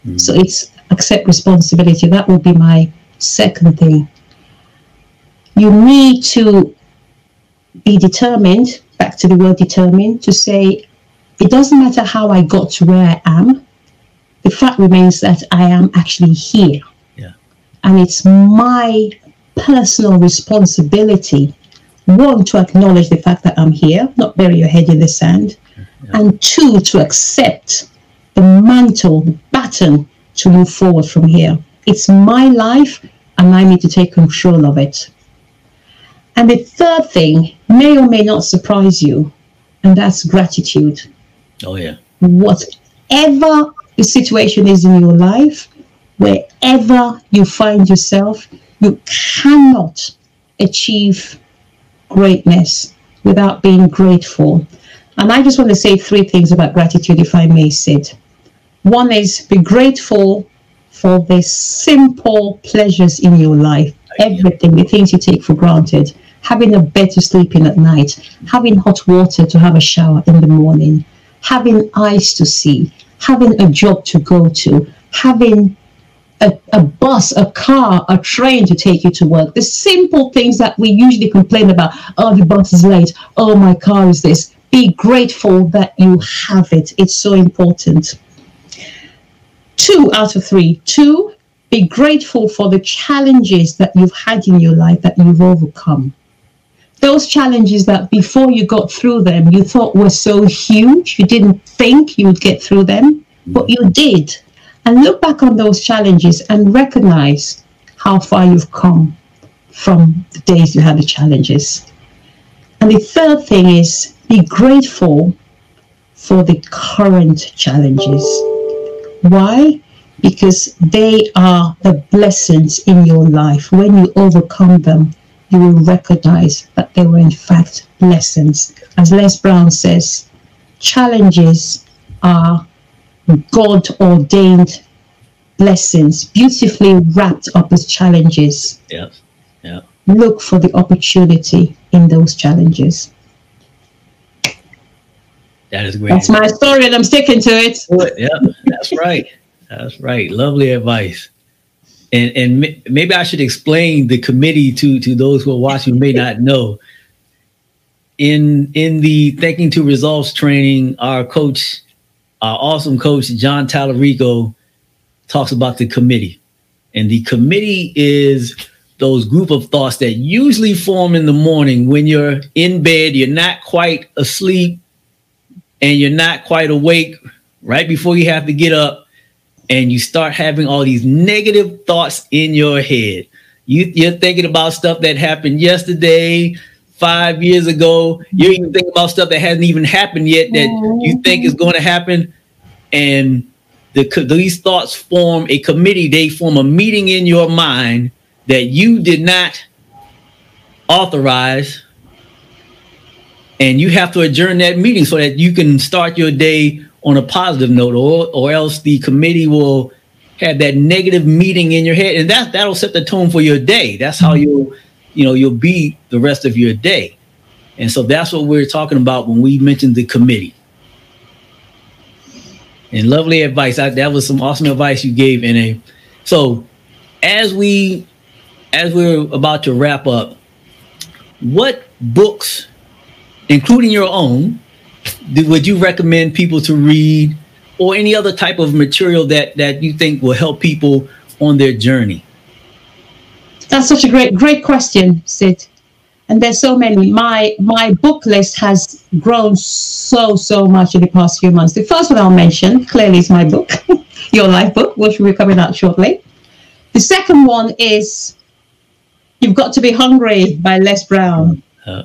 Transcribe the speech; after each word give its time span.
Mm. 0.06 0.20
So 0.20 0.34
it's 0.34 0.72
accept 0.90 1.28
responsibility. 1.28 2.08
That 2.08 2.28
will 2.28 2.40
be 2.40 2.54
my 2.54 2.92
second 3.20 3.78
thing. 3.80 4.10
You 5.56 5.72
need 5.72 6.24
to 6.24 6.76
be 7.86 7.98
determined, 7.98 8.82
back 8.98 9.18
to 9.20 9.28
the 9.28 9.36
word 9.36 9.58
determined, 9.58 10.22
to 10.24 10.32
say, 10.32 10.88
it 11.40 11.50
doesn't 11.50 11.80
matter 11.80 12.04
how 12.04 12.30
I 12.30 12.44
got 12.44 12.70
to 12.72 12.86
where 12.86 13.08
I 13.08 13.22
am, 13.26 13.66
the 14.44 14.50
fact 14.50 14.80
remains 14.80 15.22
that 15.22 15.44
I 15.52 15.64
am 15.64 15.90
actually 15.96 16.34
here. 16.34 16.82
Yeah. 17.16 17.34
And 17.84 18.00
it's 18.00 18.26
my 18.26 19.12
personal 19.56 20.18
responsibility, 20.18 21.54
one, 22.06 22.44
to 22.46 22.58
acknowledge 22.58 23.10
the 23.10 23.18
fact 23.18 23.44
that 23.44 23.58
I'm 23.58 23.72
here, 23.72 24.12
not 24.18 24.36
bury 24.36 24.56
your 24.56 24.68
head 24.68 24.90
in 24.90 25.00
the 25.00 25.08
sand, 25.08 25.58
yeah. 25.78 25.86
and 26.14 26.42
two, 26.42 26.80
to 26.80 27.02
accept 27.02 27.90
the 28.34 28.42
mantle, 28.42 29.22
the 29.22 29.38
baton 29.52 30.10
to 30.36 30.50
move 30.50 30.70
forward 30.70 31.06
from 31.06 31.26
here. 31.26 31.58
It's 31.86 32.10
my 32.10 32.48
life, 32.48 33.04
and 33.38 33.54
I 33.54 33.64
need 33.64 33.82
to 33.82 33.90
take 33.90 34.14
control 34.14 34.66
of 34.66 34.78
it. 34.78 35.10
And 36.36 36.50
the 36.50 36.58
third 36.58 37.10
thing 37.12 37.58
may 37.68 37.98
or 37.98 38.08
may 38.08 38.22
not 38.22 38.44
surprise 38.44 39.02
you, 39.02 39.32
and 39.84 39.96
that's 39.96 40.24
gratitude. 40.24 41.02
Oh, 41.66 41.76
yeah. 41.76 41.98
Whatever 42.20 43.74
the 43.98 44.04
situation 44.04 44.68
is 44.68 44.86
in 44.86 45.00
your 45.00 45.14
life, 45.14 45.68
wherever 46.18 47.22
you 47.32 47.46
find 47.46 47.90
yourself, 47.90 48.48
you 48.80 49.00
cannot 49.06 50.16
achieve 50.60 51.40
greatness 52.12 52.93
without 53.24 53.62
being 53.62 53.88
grateful. 53.88 54.65
And 55.17 55.32
I 55.32 55.41
just 55.41 55.58
want 55.58 55.69
to 55.69 55.76
say 55.76 55.97
three 55.97 56.24
things 56.24 56.52
about 56.52 56.74
gratitude, 56.74 57.19
if 57.19 57.36
I 57.36 57.47
may, 57.47 57.69
Sid. 57.69 58.13
One 58.84 59.12
is 59.12 59.41
be 59.41 59.58
grateful 59.58 60.47
for 60.89 61.19
the 61.19 61.41
simple 61.41 62.60
pleasures 62.63 63.19
in 63.19 63.36
your 63.36 63.56
life, 63.56 63.93
everything, 64.19 64.76
the 64.76 64.84
things 64.84 65.13
you 65.13 65.19
take 65.19 65.43
for 65.43 65.54
granted, 65.54 66.13
having 66.41 66.76
a 66.76 66.80
bed 66.80 67.12
to 67.12 67.21
sleep 67.21 67.56
in 67.56 67.65
at 67.67 67.78
night, 67.78 68.19
having 68.47 68.76
hot 68.76 69.08
water 69.08 69.45
to 69.45 69.60
have 69.60 69.76
a 69.76 69.82
shower 69.82 70.24
in 70.28 70.41
the 70.41 70.47
morning, 70.47 71.06
having 71.41 71.89
eyes 71.95 72.34
to 72.34 72.45
see, 72.45 72.91
having 73.19 73.62
a 73.62 73.69
job 73.69 74.04
to 74.06 74.19
go 74.19 74.50
to, 74.50 74.91
having 75.12 75.78
a, 76.42 76.58
a, 76.74 76.84
bus, 76.84 77.36
a 77.38 77.52
car, 77.52 78.06
a 78.10 78.18
train 78.18 78.66
to 78.66 78.76
take 78.76 79.04
you 79.04 79.12
to 79.12 79.26
work. 79.26 79.56
The 79.56 79.62
simple 79.62 80.32
things 80.32 80.58
that 80.58 80.78
we 80.78 80.90
usually 80.90 81.30
complain 81.30 81.70
about. 81.70 81.94
Oh, 82.18 82.36
the 82.36 82.46
bus 82.46 82.74
is 82.74 82.84
late. 82.84 83.14
Oh, 83.38 83.56
my 83.56 83.76
car 83.76 84.10
is 84.10 84.22
this. 84.22 84.56
Be 84.72 84.94
grateful 84.94 85.68
that 85.70 85.94
you 85.98 86.20
have 86.48 86.72
it. 86.74 86.94
It's 86.98 87.16
so 87.16 87.34
important. 87.34 88.20
Two 89.76 90.12
out 90.14 90.36
of 90.36 90.46
three. 90.46 90.82
Two, 90.86 91.34
be 91.70 91.88
grateful 91.88 92.48
for 92.50 92.70
the 92.70 92.80
challenges 92.80 93.78
that 93.78 93.92
you've 93.96 94.14
had 94.14 94.48
in 94.48 94.60
your 94.60 94.76
life 94.76 95.02
that 95.02 95.18
you've 95.18 95.42
overcome 95.42 96.14
those 97.02 97.28
challenges 97.28 97.86
that 97.88 98.10
before 98.12 98.52
you 98.52 98.66
got 98.66 98.92
through 98.92 99.24
them, 99.24 99.52
you 99.52 99.64
thought 99.64 99.96
were 99.96 100.10
so 100.10 100.46
huge, 100.46 101.18
you 101.20 101.26
didn't 101.26 101.60
think 101.66 102.18
you 102.18 102.28
would 102.28 102.40
get 102.40 102.62
through 102.62 102.84
them, 102.84 103.26
but 103.48 103.68
you 103.68 103.90
did. 103.90 104.38
And 104.86 105.04
look 105.04 105.22
back 105.22 105.44
on 105.44 105.56
those 105.56 105.82
challenges 105.82 106.41
and 106.41 106.74
recognize 106.74 107.63
how 107.98 108.20
far 108.20 108.46
you've 108.46 108.72
come 108.72 109.15
from 109.72 110.26
the 110.32 110.39
days 110.39 110.76
you 110.76 110.82
had 110.82 110.98
the 110.98 111.04
challenges. 111.04 111.86
And 112.80 112.91
the 112.91 113.00
third 113.00 113.46
thing 113.46 113.67
is 113.67 114.15
be 114.28 114.44
grateful 114.44 115.34
for 116.15 116.44
the 116.44 116.60
current 116.70 117.54
challenges. 117.56 118.24
Why? 119.22 119.80
Because 120.22 120.76
they 120.80 121.32
are 121.36 121.76
the 121.82 121.94
blessings 122.12 122.80
in 122.80 123.06
your 123.06 123.28
life. 123.28 123.72
When 123.72 123.98
you 123.98 124.13
overcome 124.15 124.82
them, 124.82 125.13
you 125.50 125.60
will 125.60 125.84
recognize 125.84 126.67
that 126.76 126.94
they 126.94 127.06
were 127.06 127.20
in 127.20 127.32
fact 127.32 127.88
blessings. 128.00 128.74
As 128.98 129.12
Les 129.12 129.38
Brown 129.38 129.70
says, 129.70 130.30
challenges 130.80 131.86
are 132.24 132.65
God 133.52 133.88
ordained 134.00 134.84
blessings, 135.58 136.26
beautifully 136.26 136.96
wrapped 137.14 137.50
up 137.56 137.72
as 137.72 137.86
challenges. 137.86 138.82
Yeah. 138.90 139.10
Yeah. 139.64 139.82
Look 140.08 140.42
for 140.42 140.58
the 140.60 140.76
opportunity 140.76 141.78
in 141.92 142.08
those 142.08 142.36
challenges. 142.36 143.14
That 145.70 145.86
is 145.86 145.96
great. 145.96 146.10
That's 146.10 146.30
my 146.30 146.48
story, 146.48 146.86
and 146.86 146.94
I'm 146.94 147.04
sticking 147.04 147.40
to 147.42 147.50
it. 147.50 147.86
Yeah, 148.18 148.28
that's 148.66 148.92
right. 148.98 149.28
That's 149.70 150.00
right. 150.02 150.30
Lovely 150.30 150.72
advice. 150.72 151.30
And 152.12 152.36
and 152.36 152.84
maybe 152.90 153.14
I 153.14 153.24
should 153.24 153.40
explain 153.40 154.08
the 154.08 154.18
committee 154.18 154.74
to 154.74 155.00
to 155.00 155.16
those 155.16 155.44
who 155.44 155.54
are 155.54 155.60
watching 155.60 155.94
who 155.94 156.00
may 156.00 156.12
not 156.12 156.42
know. 156.42 156.80
In 158.18 158.72
in 158.74 159.00
the 159.00 159.32
Thinking 159.32 159.72
to 159.72 159.84
Results 159.84 160.34
training, 160.34 160.96
our 161.00 161.24
coach, 161.24 161.82
our 162.42 162.58
awesome 162.60 162.98
coach 162.98 163.28
John 163.28 163.68
Talarico, 163.68 164.54
talks 165.28 165.52
about 165.52 165.78
the 165.78 165.88
committee, 165.88 166.40
and 166.94 167.10
the 167.10 167.22
committee 167.24 167.94
is 167.96 168.56
those 168.98 169.26
group 169.26 169.50
of 169.50 169.66
thoughts 169.70 169.98
that 169.98 170.12
usually 170.12 170.74
form 170.74 171.16
in 171.16 171.26
the 171.26 171.34
morning 171.34 171.88
when 171.88 172.06
you're 172.06 172.42
in 172.54 172.84
bed, 172.84 173.16
you're 173.16 173.28
not 173.28 173.64
quite 173.64 174.10
asleep, 174.18 174.80
and 175.82 175.98
you're 175.98 176.10
not 176.10 176.46
quite 176.46 176.70
awake 176.70 177.16
right 177.64 177.88
before 177.88 178.16
you 178.16 178.30
have 178.30 178.46
to 178.46 178.54
get 178.54 178.74
up 178.74 179.08
and 179.70 179.92
you 179.92 180.00
start 180.00 180.34
having 180.34 180.68
all 180.68 180.84
these 180.84 181.06
negative 181.06 181.86
thoughts 181.86 182.28
in 182.32 182.54
your 182.54 182.82
head. 182.82 183.26
You, 183.66 183.92
you're 183.96 184.12
thinking 184.12 184.46
about 184.46 184.74
stuff 184.74 185.00
that 185.02 185.18
happened 185.18 185.62
yesterday, 185.62 186.56
five 187.02 187.42
years 187.42 187.66
ago. 187.66 188.24
You're 188.32 188.52
even 188.52 188.66
mm-hmm. 188.66 188.74
thinking 188.74 188.92
about 188.94 189.08
stuff 189.08 189.30
that 189.30 189.40
hasn't 189.40 189.64
even 189.64 189.84
happened 189.84 190.30
yet 190.30 190.54
that 190.54 190.68
you 191.02 191.16
mm-hmm. 191.16 191.22
think 191.22 191.44
is 191.44 191.56
going 191.56 191.74
to 191.74 191.82
happen. 191.82 192.32
And 192.94 193.52
the, 193.94 194.04
these 194.30 194.62
thoughts 194.62 194.96
form 194.96 195.48
a 195.50 195.58
committee, 195.60 196.08
they 196.08 196.30
form 196.30 196.58
a 196.58 196.64
meeting 196.64 197.10
in 197.10 197.26
your 197.26 197.50
mind 197.50 198.12
that 198.46 198.66
you 198.66 199.00
did 199.02 199.22
not 199.22 199.66
authorize. 200.88 201.84
And 203.60 203.82
you 203.82 203.90
have 203.90 204.12
to 204.14 204.22
adjourn 204.22 204.60
that 204.60 204.78
meeting 204.78 205.06
so 205.06 205.18
that 205.18 205.40
you 205.40 205.54
can 205.54 205.80
start 205.80 206.18
your 206.18 206.32
day 206.32 206.86
on 207.02 207.18
a 207.18 207.22
positive 207.24 207.72
note 207.72 207.96
or, 207.96 208.28
or 208.34 208.52
else 208.52 208.80
the 208.82 209.00
committee 209.00 209.48
will 209.48 209.92
have 210.40 210.60
that 210.60 210.76
negative 210.76 211.26
meeting 211.26 211.72
in 211.72 211.84
your 211.84 211.96
head. 211.96 212.16
And 212.16 212.30
that 212.30 212.52
that'll 212.52 212.76
set 212.76 212.94
the 212.94 213.04
tone 213.04 213.32
for 213.32 213.42
your 213.42 213.60
day. 213.60 213.98
That's 213.98 214.20
how 214.20 214.34
mm-hmm. 214.34 214.44
you'll 214.44 214.74
you 215.13 215.24
know 215.26 215.34
you'll 215.34 215.52
be 215.52 215.97
the 216.10 216.19
rest 216.19 216.45
of 216.45 216.58
your 216.58 216.74
day. 216.74 217.17
And 217.78 217.91
so 217.91 218.04
that's 218.04 218.32
what 218.32 218.45
we're 218.45 218.65
talking 218.65 218.97
about 218.97 219.28
when 219.28 219.41
we 219.41 219.58
mentioned 219.58 219.95
the 219.95 220.06
committee. 220.06 220.54
And 222.91 223.10
lovely 223.10 223.41
advice. 223.41 223.80
I, 223.80 223.89
that 223.89 224.12
was 224.12 224.28
some 224.28 224.41
awesome 224.41 224.67
advice 224.67 225.04
you 225.06 225.13
gave 225.13 225.43
Ene. 225.43 225.82
So 226.24 226.65
as 227.24 227.54
we 227.54 228.08
as 228.74 228.93
we're 228.93 229.21
about 229.34 229.63
to 229.63 229.74
wrap 229.74 230.08
up 230.08 230.38
what 231.39 231.84
books 232.00 232.67
including 233.50 233.91
your 233.91 234.08
own, 234.08 234.60
would 235.36 235.67
you 235.67 235.78
recommend 235.78 236.34
people 236.34 236.62
to 236.62 236.76
read 236.76 237.36
or 237.78 237.95
any 237.95 238.15
other 238.15 238.32
type 238.32 238.60
of 238.60 238.74
material 238.74 239.26
that 239.28 239.58
that 239.58 239.82
you 239.84 239.93
think 239.93 240.21
will 240.21 240.34
help 240.34 240.60
people 240.60 241.08
on 241.39 241.58
their 241.58 241.74
journey? 241.74 242.24
That's 243.72 243.88
such 243.88 244.04
a 244.04 244.10
great 244.10 244.36
great 244.36 244.64
question, 244.66 245.24
Sid. 245.26 245.66
And 246.28 246.42
there's 246.42 246.60
so 246.60 246.78
many. 246.78 247.10
My 247.12 247.56
my 247.60 247.94
book 247.94 248.26
list 248.26 248.60
has 248.60 249.06
grown 249.20 249.56
so 249.56 250.36
so 250.36 250.66
much 250.66 250.94
in 250.94 251.02
the 251.02 251.08
past 251.08 251.40
few 251.40 251.52
months. 251.52 251.74
The 251.74 251.86
first 251.86 252.10
one 252.10 252.20
I'll 252.20 252.30
mention 252.30 252.86
clearly 252.86 253.20
is 253.20 253.30
my 253.30 253.46
book, 253.46 253.72
Your 254.34 254.48
Life 254.50 254.74
Book, 254.74 254.98
which 254.98 255.20
will 255.20 255.32
be 255.32 255.38
coming 255.38 255.58
out 255.58 255.74
shortly. 255.74 256.22
The 256.92 257.00
second 257.00 257.46
one 257.46 257.74
is 257.80 258.36
You've 259.40 259.56
Got 259.56 259.72
to 259.74 259.82
Be 259.82 259.92
Hungry 259.92 260.56
by 260.56 260.78
Les 260.80 261.06
Brown. 261.06 261.64
Uh, 261.86 262.04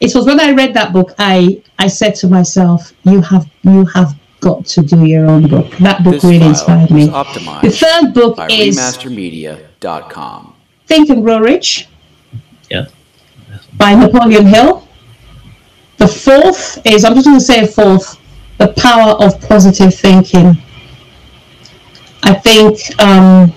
it 0.00 0.14
was 0.14 0.26
when 0.26 0.38
I 0.38 0.52
read 0.52 0.74
that 0.74 0.92
book, 0.92 1.14
I 1.18 1.62
I 1.78 1.86
said 1.88 2.14
to 2.16 2.28
myself, 2.28 2.92
you 3.04 3.22
have 3.22 3.48
you 3.62 3.86
have 3.86 4.14
got 4.40 4.66
to 4.66 4.82
do 4.82 5.06
your 5.06 5.26
own 5.26 5.48
book. 5.48 5.70
That 5.78 6.04
book 6.04 6.14
this 6.14 6.24
really 6.24 6.46
inspired 6.46 6.90
me. 6.90 7.06
The 7.06 7.70
third 7.70 8.12
book 8.12 8.38
is 8.50 8.76
remastermedia.com. 9.82 10.54
Think 10.86 11.10
and 11.10 11.22
Grow 11.22 11.38
Rich. 11.38 11.88
Yeah. 12.70 12.86
By 13.76 13.94
Napoleon 13.94 14.46
Hill. 14.46 14.86
The 15.98 16.08
fourth 16.08 16.84
is 16.84 17.04
I'm 17.04 17.14
just 17.14 17.26
going 17.26 17.38
to 17.38 17.44
say 17.44 17.60
a 17.60 17.66
fourth, 17.66 18.18
The 18.58 18.68
Power 18.76 19.12
of 19.12 19.40
Positive 19.42 19.94
Thinking. 19.94 20.56
I 22.24 22.34
think 22.34 22.78
um, 23.00 23.52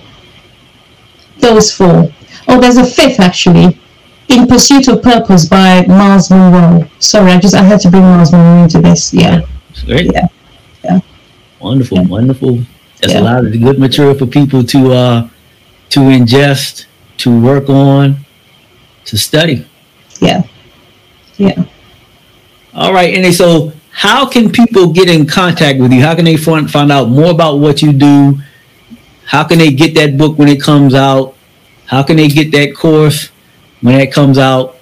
those 1.39 1.71
four. 1.71 2.11
Oh, 2.47 2.59
there's 2.59 2.77
a 2.77 2.85
fifth 2.85 3.19
actually. 3.19 3.79
In 4.27 4.47
Pursuit 4.47 4.87
of 4.87 5.03
Purpose 5.03 5.45
by 5.45 5.85
Myles 5.87 6.31
Munroe. 6.31 6.87
Sorry, 6.99 7.31
I 7.31 7.39
just 7.39 7.55
I 7.55 7.61
had 7.61 7.79
to 7.81 7.91
bring 7.91 8.01
Myles 8.01 8.31
Munroe 8.31 8.63
into 8.63 8.81
this. 8.81 9.13
Yeah. 9.13 9.41
Great. 9.85 10.11
Yeah. 10.11 10.27
Yeah. 10.83 10.99
Wonderful, 11.59 11.99
yeah. 11.99 12.07
wonderful. 12.07 12.59
That's 13.01 13.13
yeah. 13.13 13.21
a 13.21 13.23
lot 13.23 13.45
of 13.45 13.51
good 13.51 13.79
material 13.79 14.15
for 14.15 14.25
people 14.25 14.63
to 14.63 14.91
uh 14.93 15.29
to 15.95 16.01
ingest, 16.01 16.85
to 17.17 17.41
work 17.41 17.69
on, 17.69 18.17
to 19.05 19.17
study. 19.17 19.65
Yeah. 20.21 20.43
Yeah. 21.37 21.65
All 22.73 22.93
right, 22.93 23.13
and 23.13 23.33
so 23.33 23.71
how 23.91 24.27
can 24.27 24.51
people 24.51 24.91
get 24.91 25.09
in 25.09 25.25
contact 25.25 25.79
with 25.79 25.91
you? 25.91 26.01
How 26.01 26.15
can 26.15 26.25
they 26.25 26.37
find 26.37 26.69
find 26.69 26.91
out 26.91 27.09
more 27.09 27.31
about 27.31 27.59
what 27.59 27.81
you 27.81 27.93
do? 27.93 28.37
How 29.25 29.43
can 29.43 29.57
they 29.57 29.71
get 29.71 29.95
that 29.95 30.17
book 30.17 30.37
when 30.37 30.47
it 30.47 30.61
comes 30.61 30.93
out? 30.93 31.35
How 31.85 32.03
can 32.03 32.17
they 32.17 32.27
get 32.27 32.51
that 32.51 32.75
course? 32.75 33.31
when 33.85 33.99
that 33.99 34.11
comes 34.11 34.39
out 34.39 34.77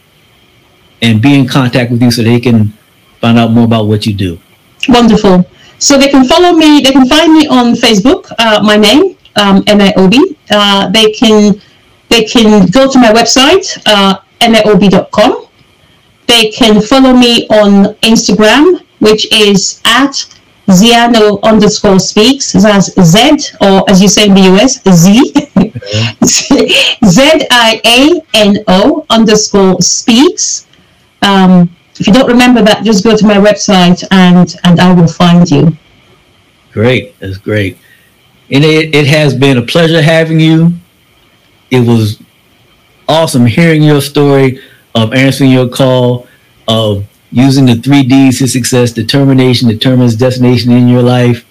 and 1.01 1.21
be 1.21 1.37
in 1.37 1.45
contact 1.45 1.91
with 1.91 2.01
you 2.01 2.09
so 2.09 2.23
they 2.23 2.39
can 2.39 2.71
find 3.19 3.37
out 3.37 3.51
more 3.51 3.65
about 3.65 3.85
what 3.85 4.05
you 4.05 4.13
do. 4.13 4.39
Wonderful. 4.87 5.45
So 5.77 5.97
they 5.97 6.07
can 6.07 6.23
follow 6.25 6.53
me, 6.53 6.79
they 6.79 6.93
can 6.93 7.05
find 7.09 7.33
me 7.33 7.45
on 7.47 7.73
Facebook, 7.73 8.31
uh, 8.39 8.63
my 8.63 8.77
name, 8.77 9.17
um, 9.35 9.63
Ene 9.69 9.91
Obi. 9.97 10.37
Uh, 10.51 10.89
they 10.89 11.11
can 11.11 11.61
they 12.09 12.23
can 12.25 12.67
go 12.67 12.91
to 12.91 12.99
my 12.99 13.11
website, 13.11 13.65
uh, 13.87 14.19
NIOB.com. 14.41 15.47
They 16.27 16.51
can 16.51 16.81
follow 16.81 17.13
me 17.13 17.47
on 17.47 17.95
Instagram, 18.01 18.83
which 18.99 19.31
is 19.31 19.81
at 19.85 20.13
Ziano 20.67 21.41
underscore 21.43 21.99
speaks. 21.99 22.53
That's 22.53 22.91
Z, 23.01 23.55
or 23.61 23.89
as 23.89 24.01
you 24.01 24.07
say 24.07 24.27
in 24.27 24.33
the 24.33 24.41
US, 24.53 24.81
Z. 24.89 25.33
Z 27.05 27.47
I 27.51 27.81
A 27.85 28.21
N 28.33 28.63
O 28.67 29.05
underscore 29.09 29.81
speaks. 29.81 30.67
Um, 31.21 31.75
if 31.99 32.07
you 32.07 32.13
don't 32.13 32.27
remember 32.27 32.61
that, 32.61 32.83
just 32.83 33.03
go 33.03 33.15
to 33.15 33.25
my 33.25 33.35
website 33.37 34.03
and 34.11 34.55
and 34.63 34.79
I 34.79 34.93
will 34.93 35.07
find 35.07 35.49
you. 35.49 35.77
Great, 36.71 37.19
that's 37.19 37.37
great. 37.37 37.77
And 38.53 38.63
it, 38.63 38.93
it 38.93 39.07
has 39.07 39.33
been 39.33 39.57
a 39.57 39.63
pleasure 39.63 40.01
having 40.01 40.39
you. 40.39 40.73
It 41.71 41.79
was 41.79 42.21
awesome 43.09 43.47
hearing 43.47 43.81
your 43.81 43.99
story 43.99 44.59
of 44.93 45.11
answering 45.13 45.49
your 45.49 45.67
call 45.67 46.27
of 46.67 47.05
using 47.31 47.65
the 47.65 47.75
three 47.75 48.03
D's 48.03 48.37
to 48.37 48.47
success 48.47 48.91
determination 48.91 49.67
determines 49.67 50.15
destination 50.15 50.71
in 50.71 50.87
your 50.87 51.01
life. 51.01 51.45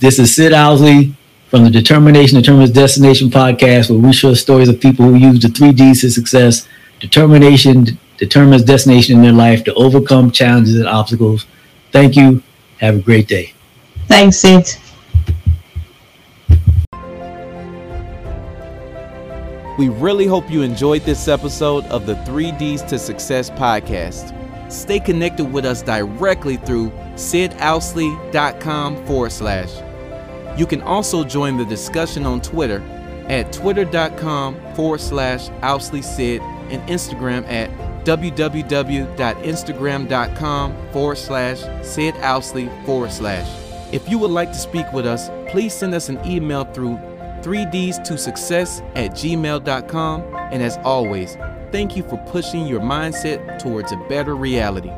This 0.00 0.18
is 0.18 0.34
Sid 0.34 0.52
Owsley 0.52 1.14
from 1.50 1.62
the 1.62 1.70
Determination 1.70 2.36
Determines 2.36 2.72
Destination 2.72 3.28
podcast, 3.28 3.88
where 3.88 3.98
we 4.00 4.12
share 4.12 4.34
stories 4.34 4.68
of 4.68 4.80
people 4.80 5.06
who 5.06 5.14
use 5.14 5.40
the 5.40 5.48
three 5.48 5.70
D's 5.70 6.00
to 6.00 6.10
success 6.10 6.66
determination 6.98 7.96
determines 8.16 8.64
destination 8.64 9.16
in 9.16 9.22
their 9.22 9.32
life 9.32 9.62
to 9.64 9.74
overcome 9.74 10.32
challenges 10.32 10.74
and 10.74 10.88
obstacles. 10.88 11.46
Thank 11.92 12.16
you. 12.16 12.42
Have 12.78 12.96
a 12.96 12.98
great 12.98 13.28
day. 13.28 13.54
Thanks, 14.08 14.38
Sid. 14.38 14.76
We 19.76 19.88
really 19.88 20.26
hope 20.26 20.48
you 20.50 20.62
enjoyed 20.62 21.02
this 21.02 21.26
episode 21.26 21.84
of 21.86 22.06
the 22.06 22.14
3Ds 22.14 22.86
to 22.88 22.98
Success 22.98 23.50
podcast. 23.50 24.32
Stay 24.70 25.00
connected 25.00 25.52
with 25.52 25.64
us 25.64 25.82
directly 25.82 26.58
through 26.58 26.90
sidowsley.com 27.14 29.04
forward 29.04 29.32
slash. 29.32 29.72
You 30.56 30.66
can 30.66 30.80
also 30.82 31.24
join 31.24 31.56
the 31.56 31.64
discussion 31.64 32.24
on 32.24 32.40
Twitter 32.40 32.80
at 33.28 33.52
twitter.com 33.52 34.74
forward 34.74 35.00
slash 35.00 35.48
Owsley 35.62 36.02
Sid 36.02 36.40
and 36.70 36.80
Instagram 36.88 37.44
at 37.48 37.68
www.instagram.com 38.04 40.92
forward 40.92 41.18
slash 41.18 41.84
Sid 41.84 42.14
Owsley 42.16 42.68
forward 42.84 43.10
slash. 43.10 43.48
If 43.92 44.08
you 44.08 44.18
would 44.18 44.30
like 44.30 44.52
to 44.52 44.58
speak 44.58 44.92
with 44.92 45.06
us, 45.06 45.30
please 45.50 45.74
send 45.74 45.94
us 45.94 46.08
an 46.08 46.24
email 46.24 46.64
through 46.64 47.00
3ds 47.44 48.02
to 48.04 48.16
success 48.16 48.80
at 48.94 49.10
gmail.com. 49.12 50.22
And 50.50 50.62
as 50.62 50.78
always, 50.78 51.36
thank 51.70 51.96
you 51.96 52.02
for 52.02 52.16
pushing 52.26 52.66
your 52.66 52.80
mindset 52.80 53.58
towards 53.58 53.92
a 53.92 53.96
better 54.08 54.34
reality. 54.34 54.90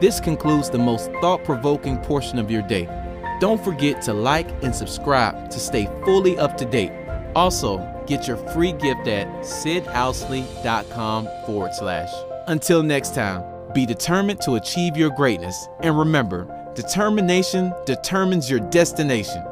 This 0.00 0.20
concludes 0.20 0.68
the 0.68 0.78
most 0.78 1.10
thought 1.22 1.42
provoking 1.42 1.96
portion 1.98 2.38
of 2.38 2.50
your 2.50 2.62
day. 2.62 2.86
Don't 3.40 3.62
forget 3.62 4.02
to 4.02 4.12
like 4.12 4.48
and 4.62 4.74
subscribe 4.74 5.50
to 5.50 5.58
stay 5.58 5.86
fully 6.04 6.38
up 6.38 6.56
to 6.58 6.66
date. 6.66 6.92
Also, 7.34 7.78
get 8.06 8.28
your 8.28 8.36
free 8.36 8.72
gift 8.72 9.08
at 9.08 9.26
sidowsley.com 9.42 11.28
forward 11.46 11.74
slash. 11.74 12.12
Until 12.46 12.82
next 12.82 13.14
time, 13.14 13.42
be 13.72 13.86
determined 13.86 14.40
to 14.42 14.54
achieve 14.54 14.96
your 14.96 15.10
greatness. 15.10 15.68
And 15.80 15.98
remember, 15.98 16.46
determination 16.74 17.72
determines 17.84 18.50
your 18.50 18.60
destination. 18.60 19.42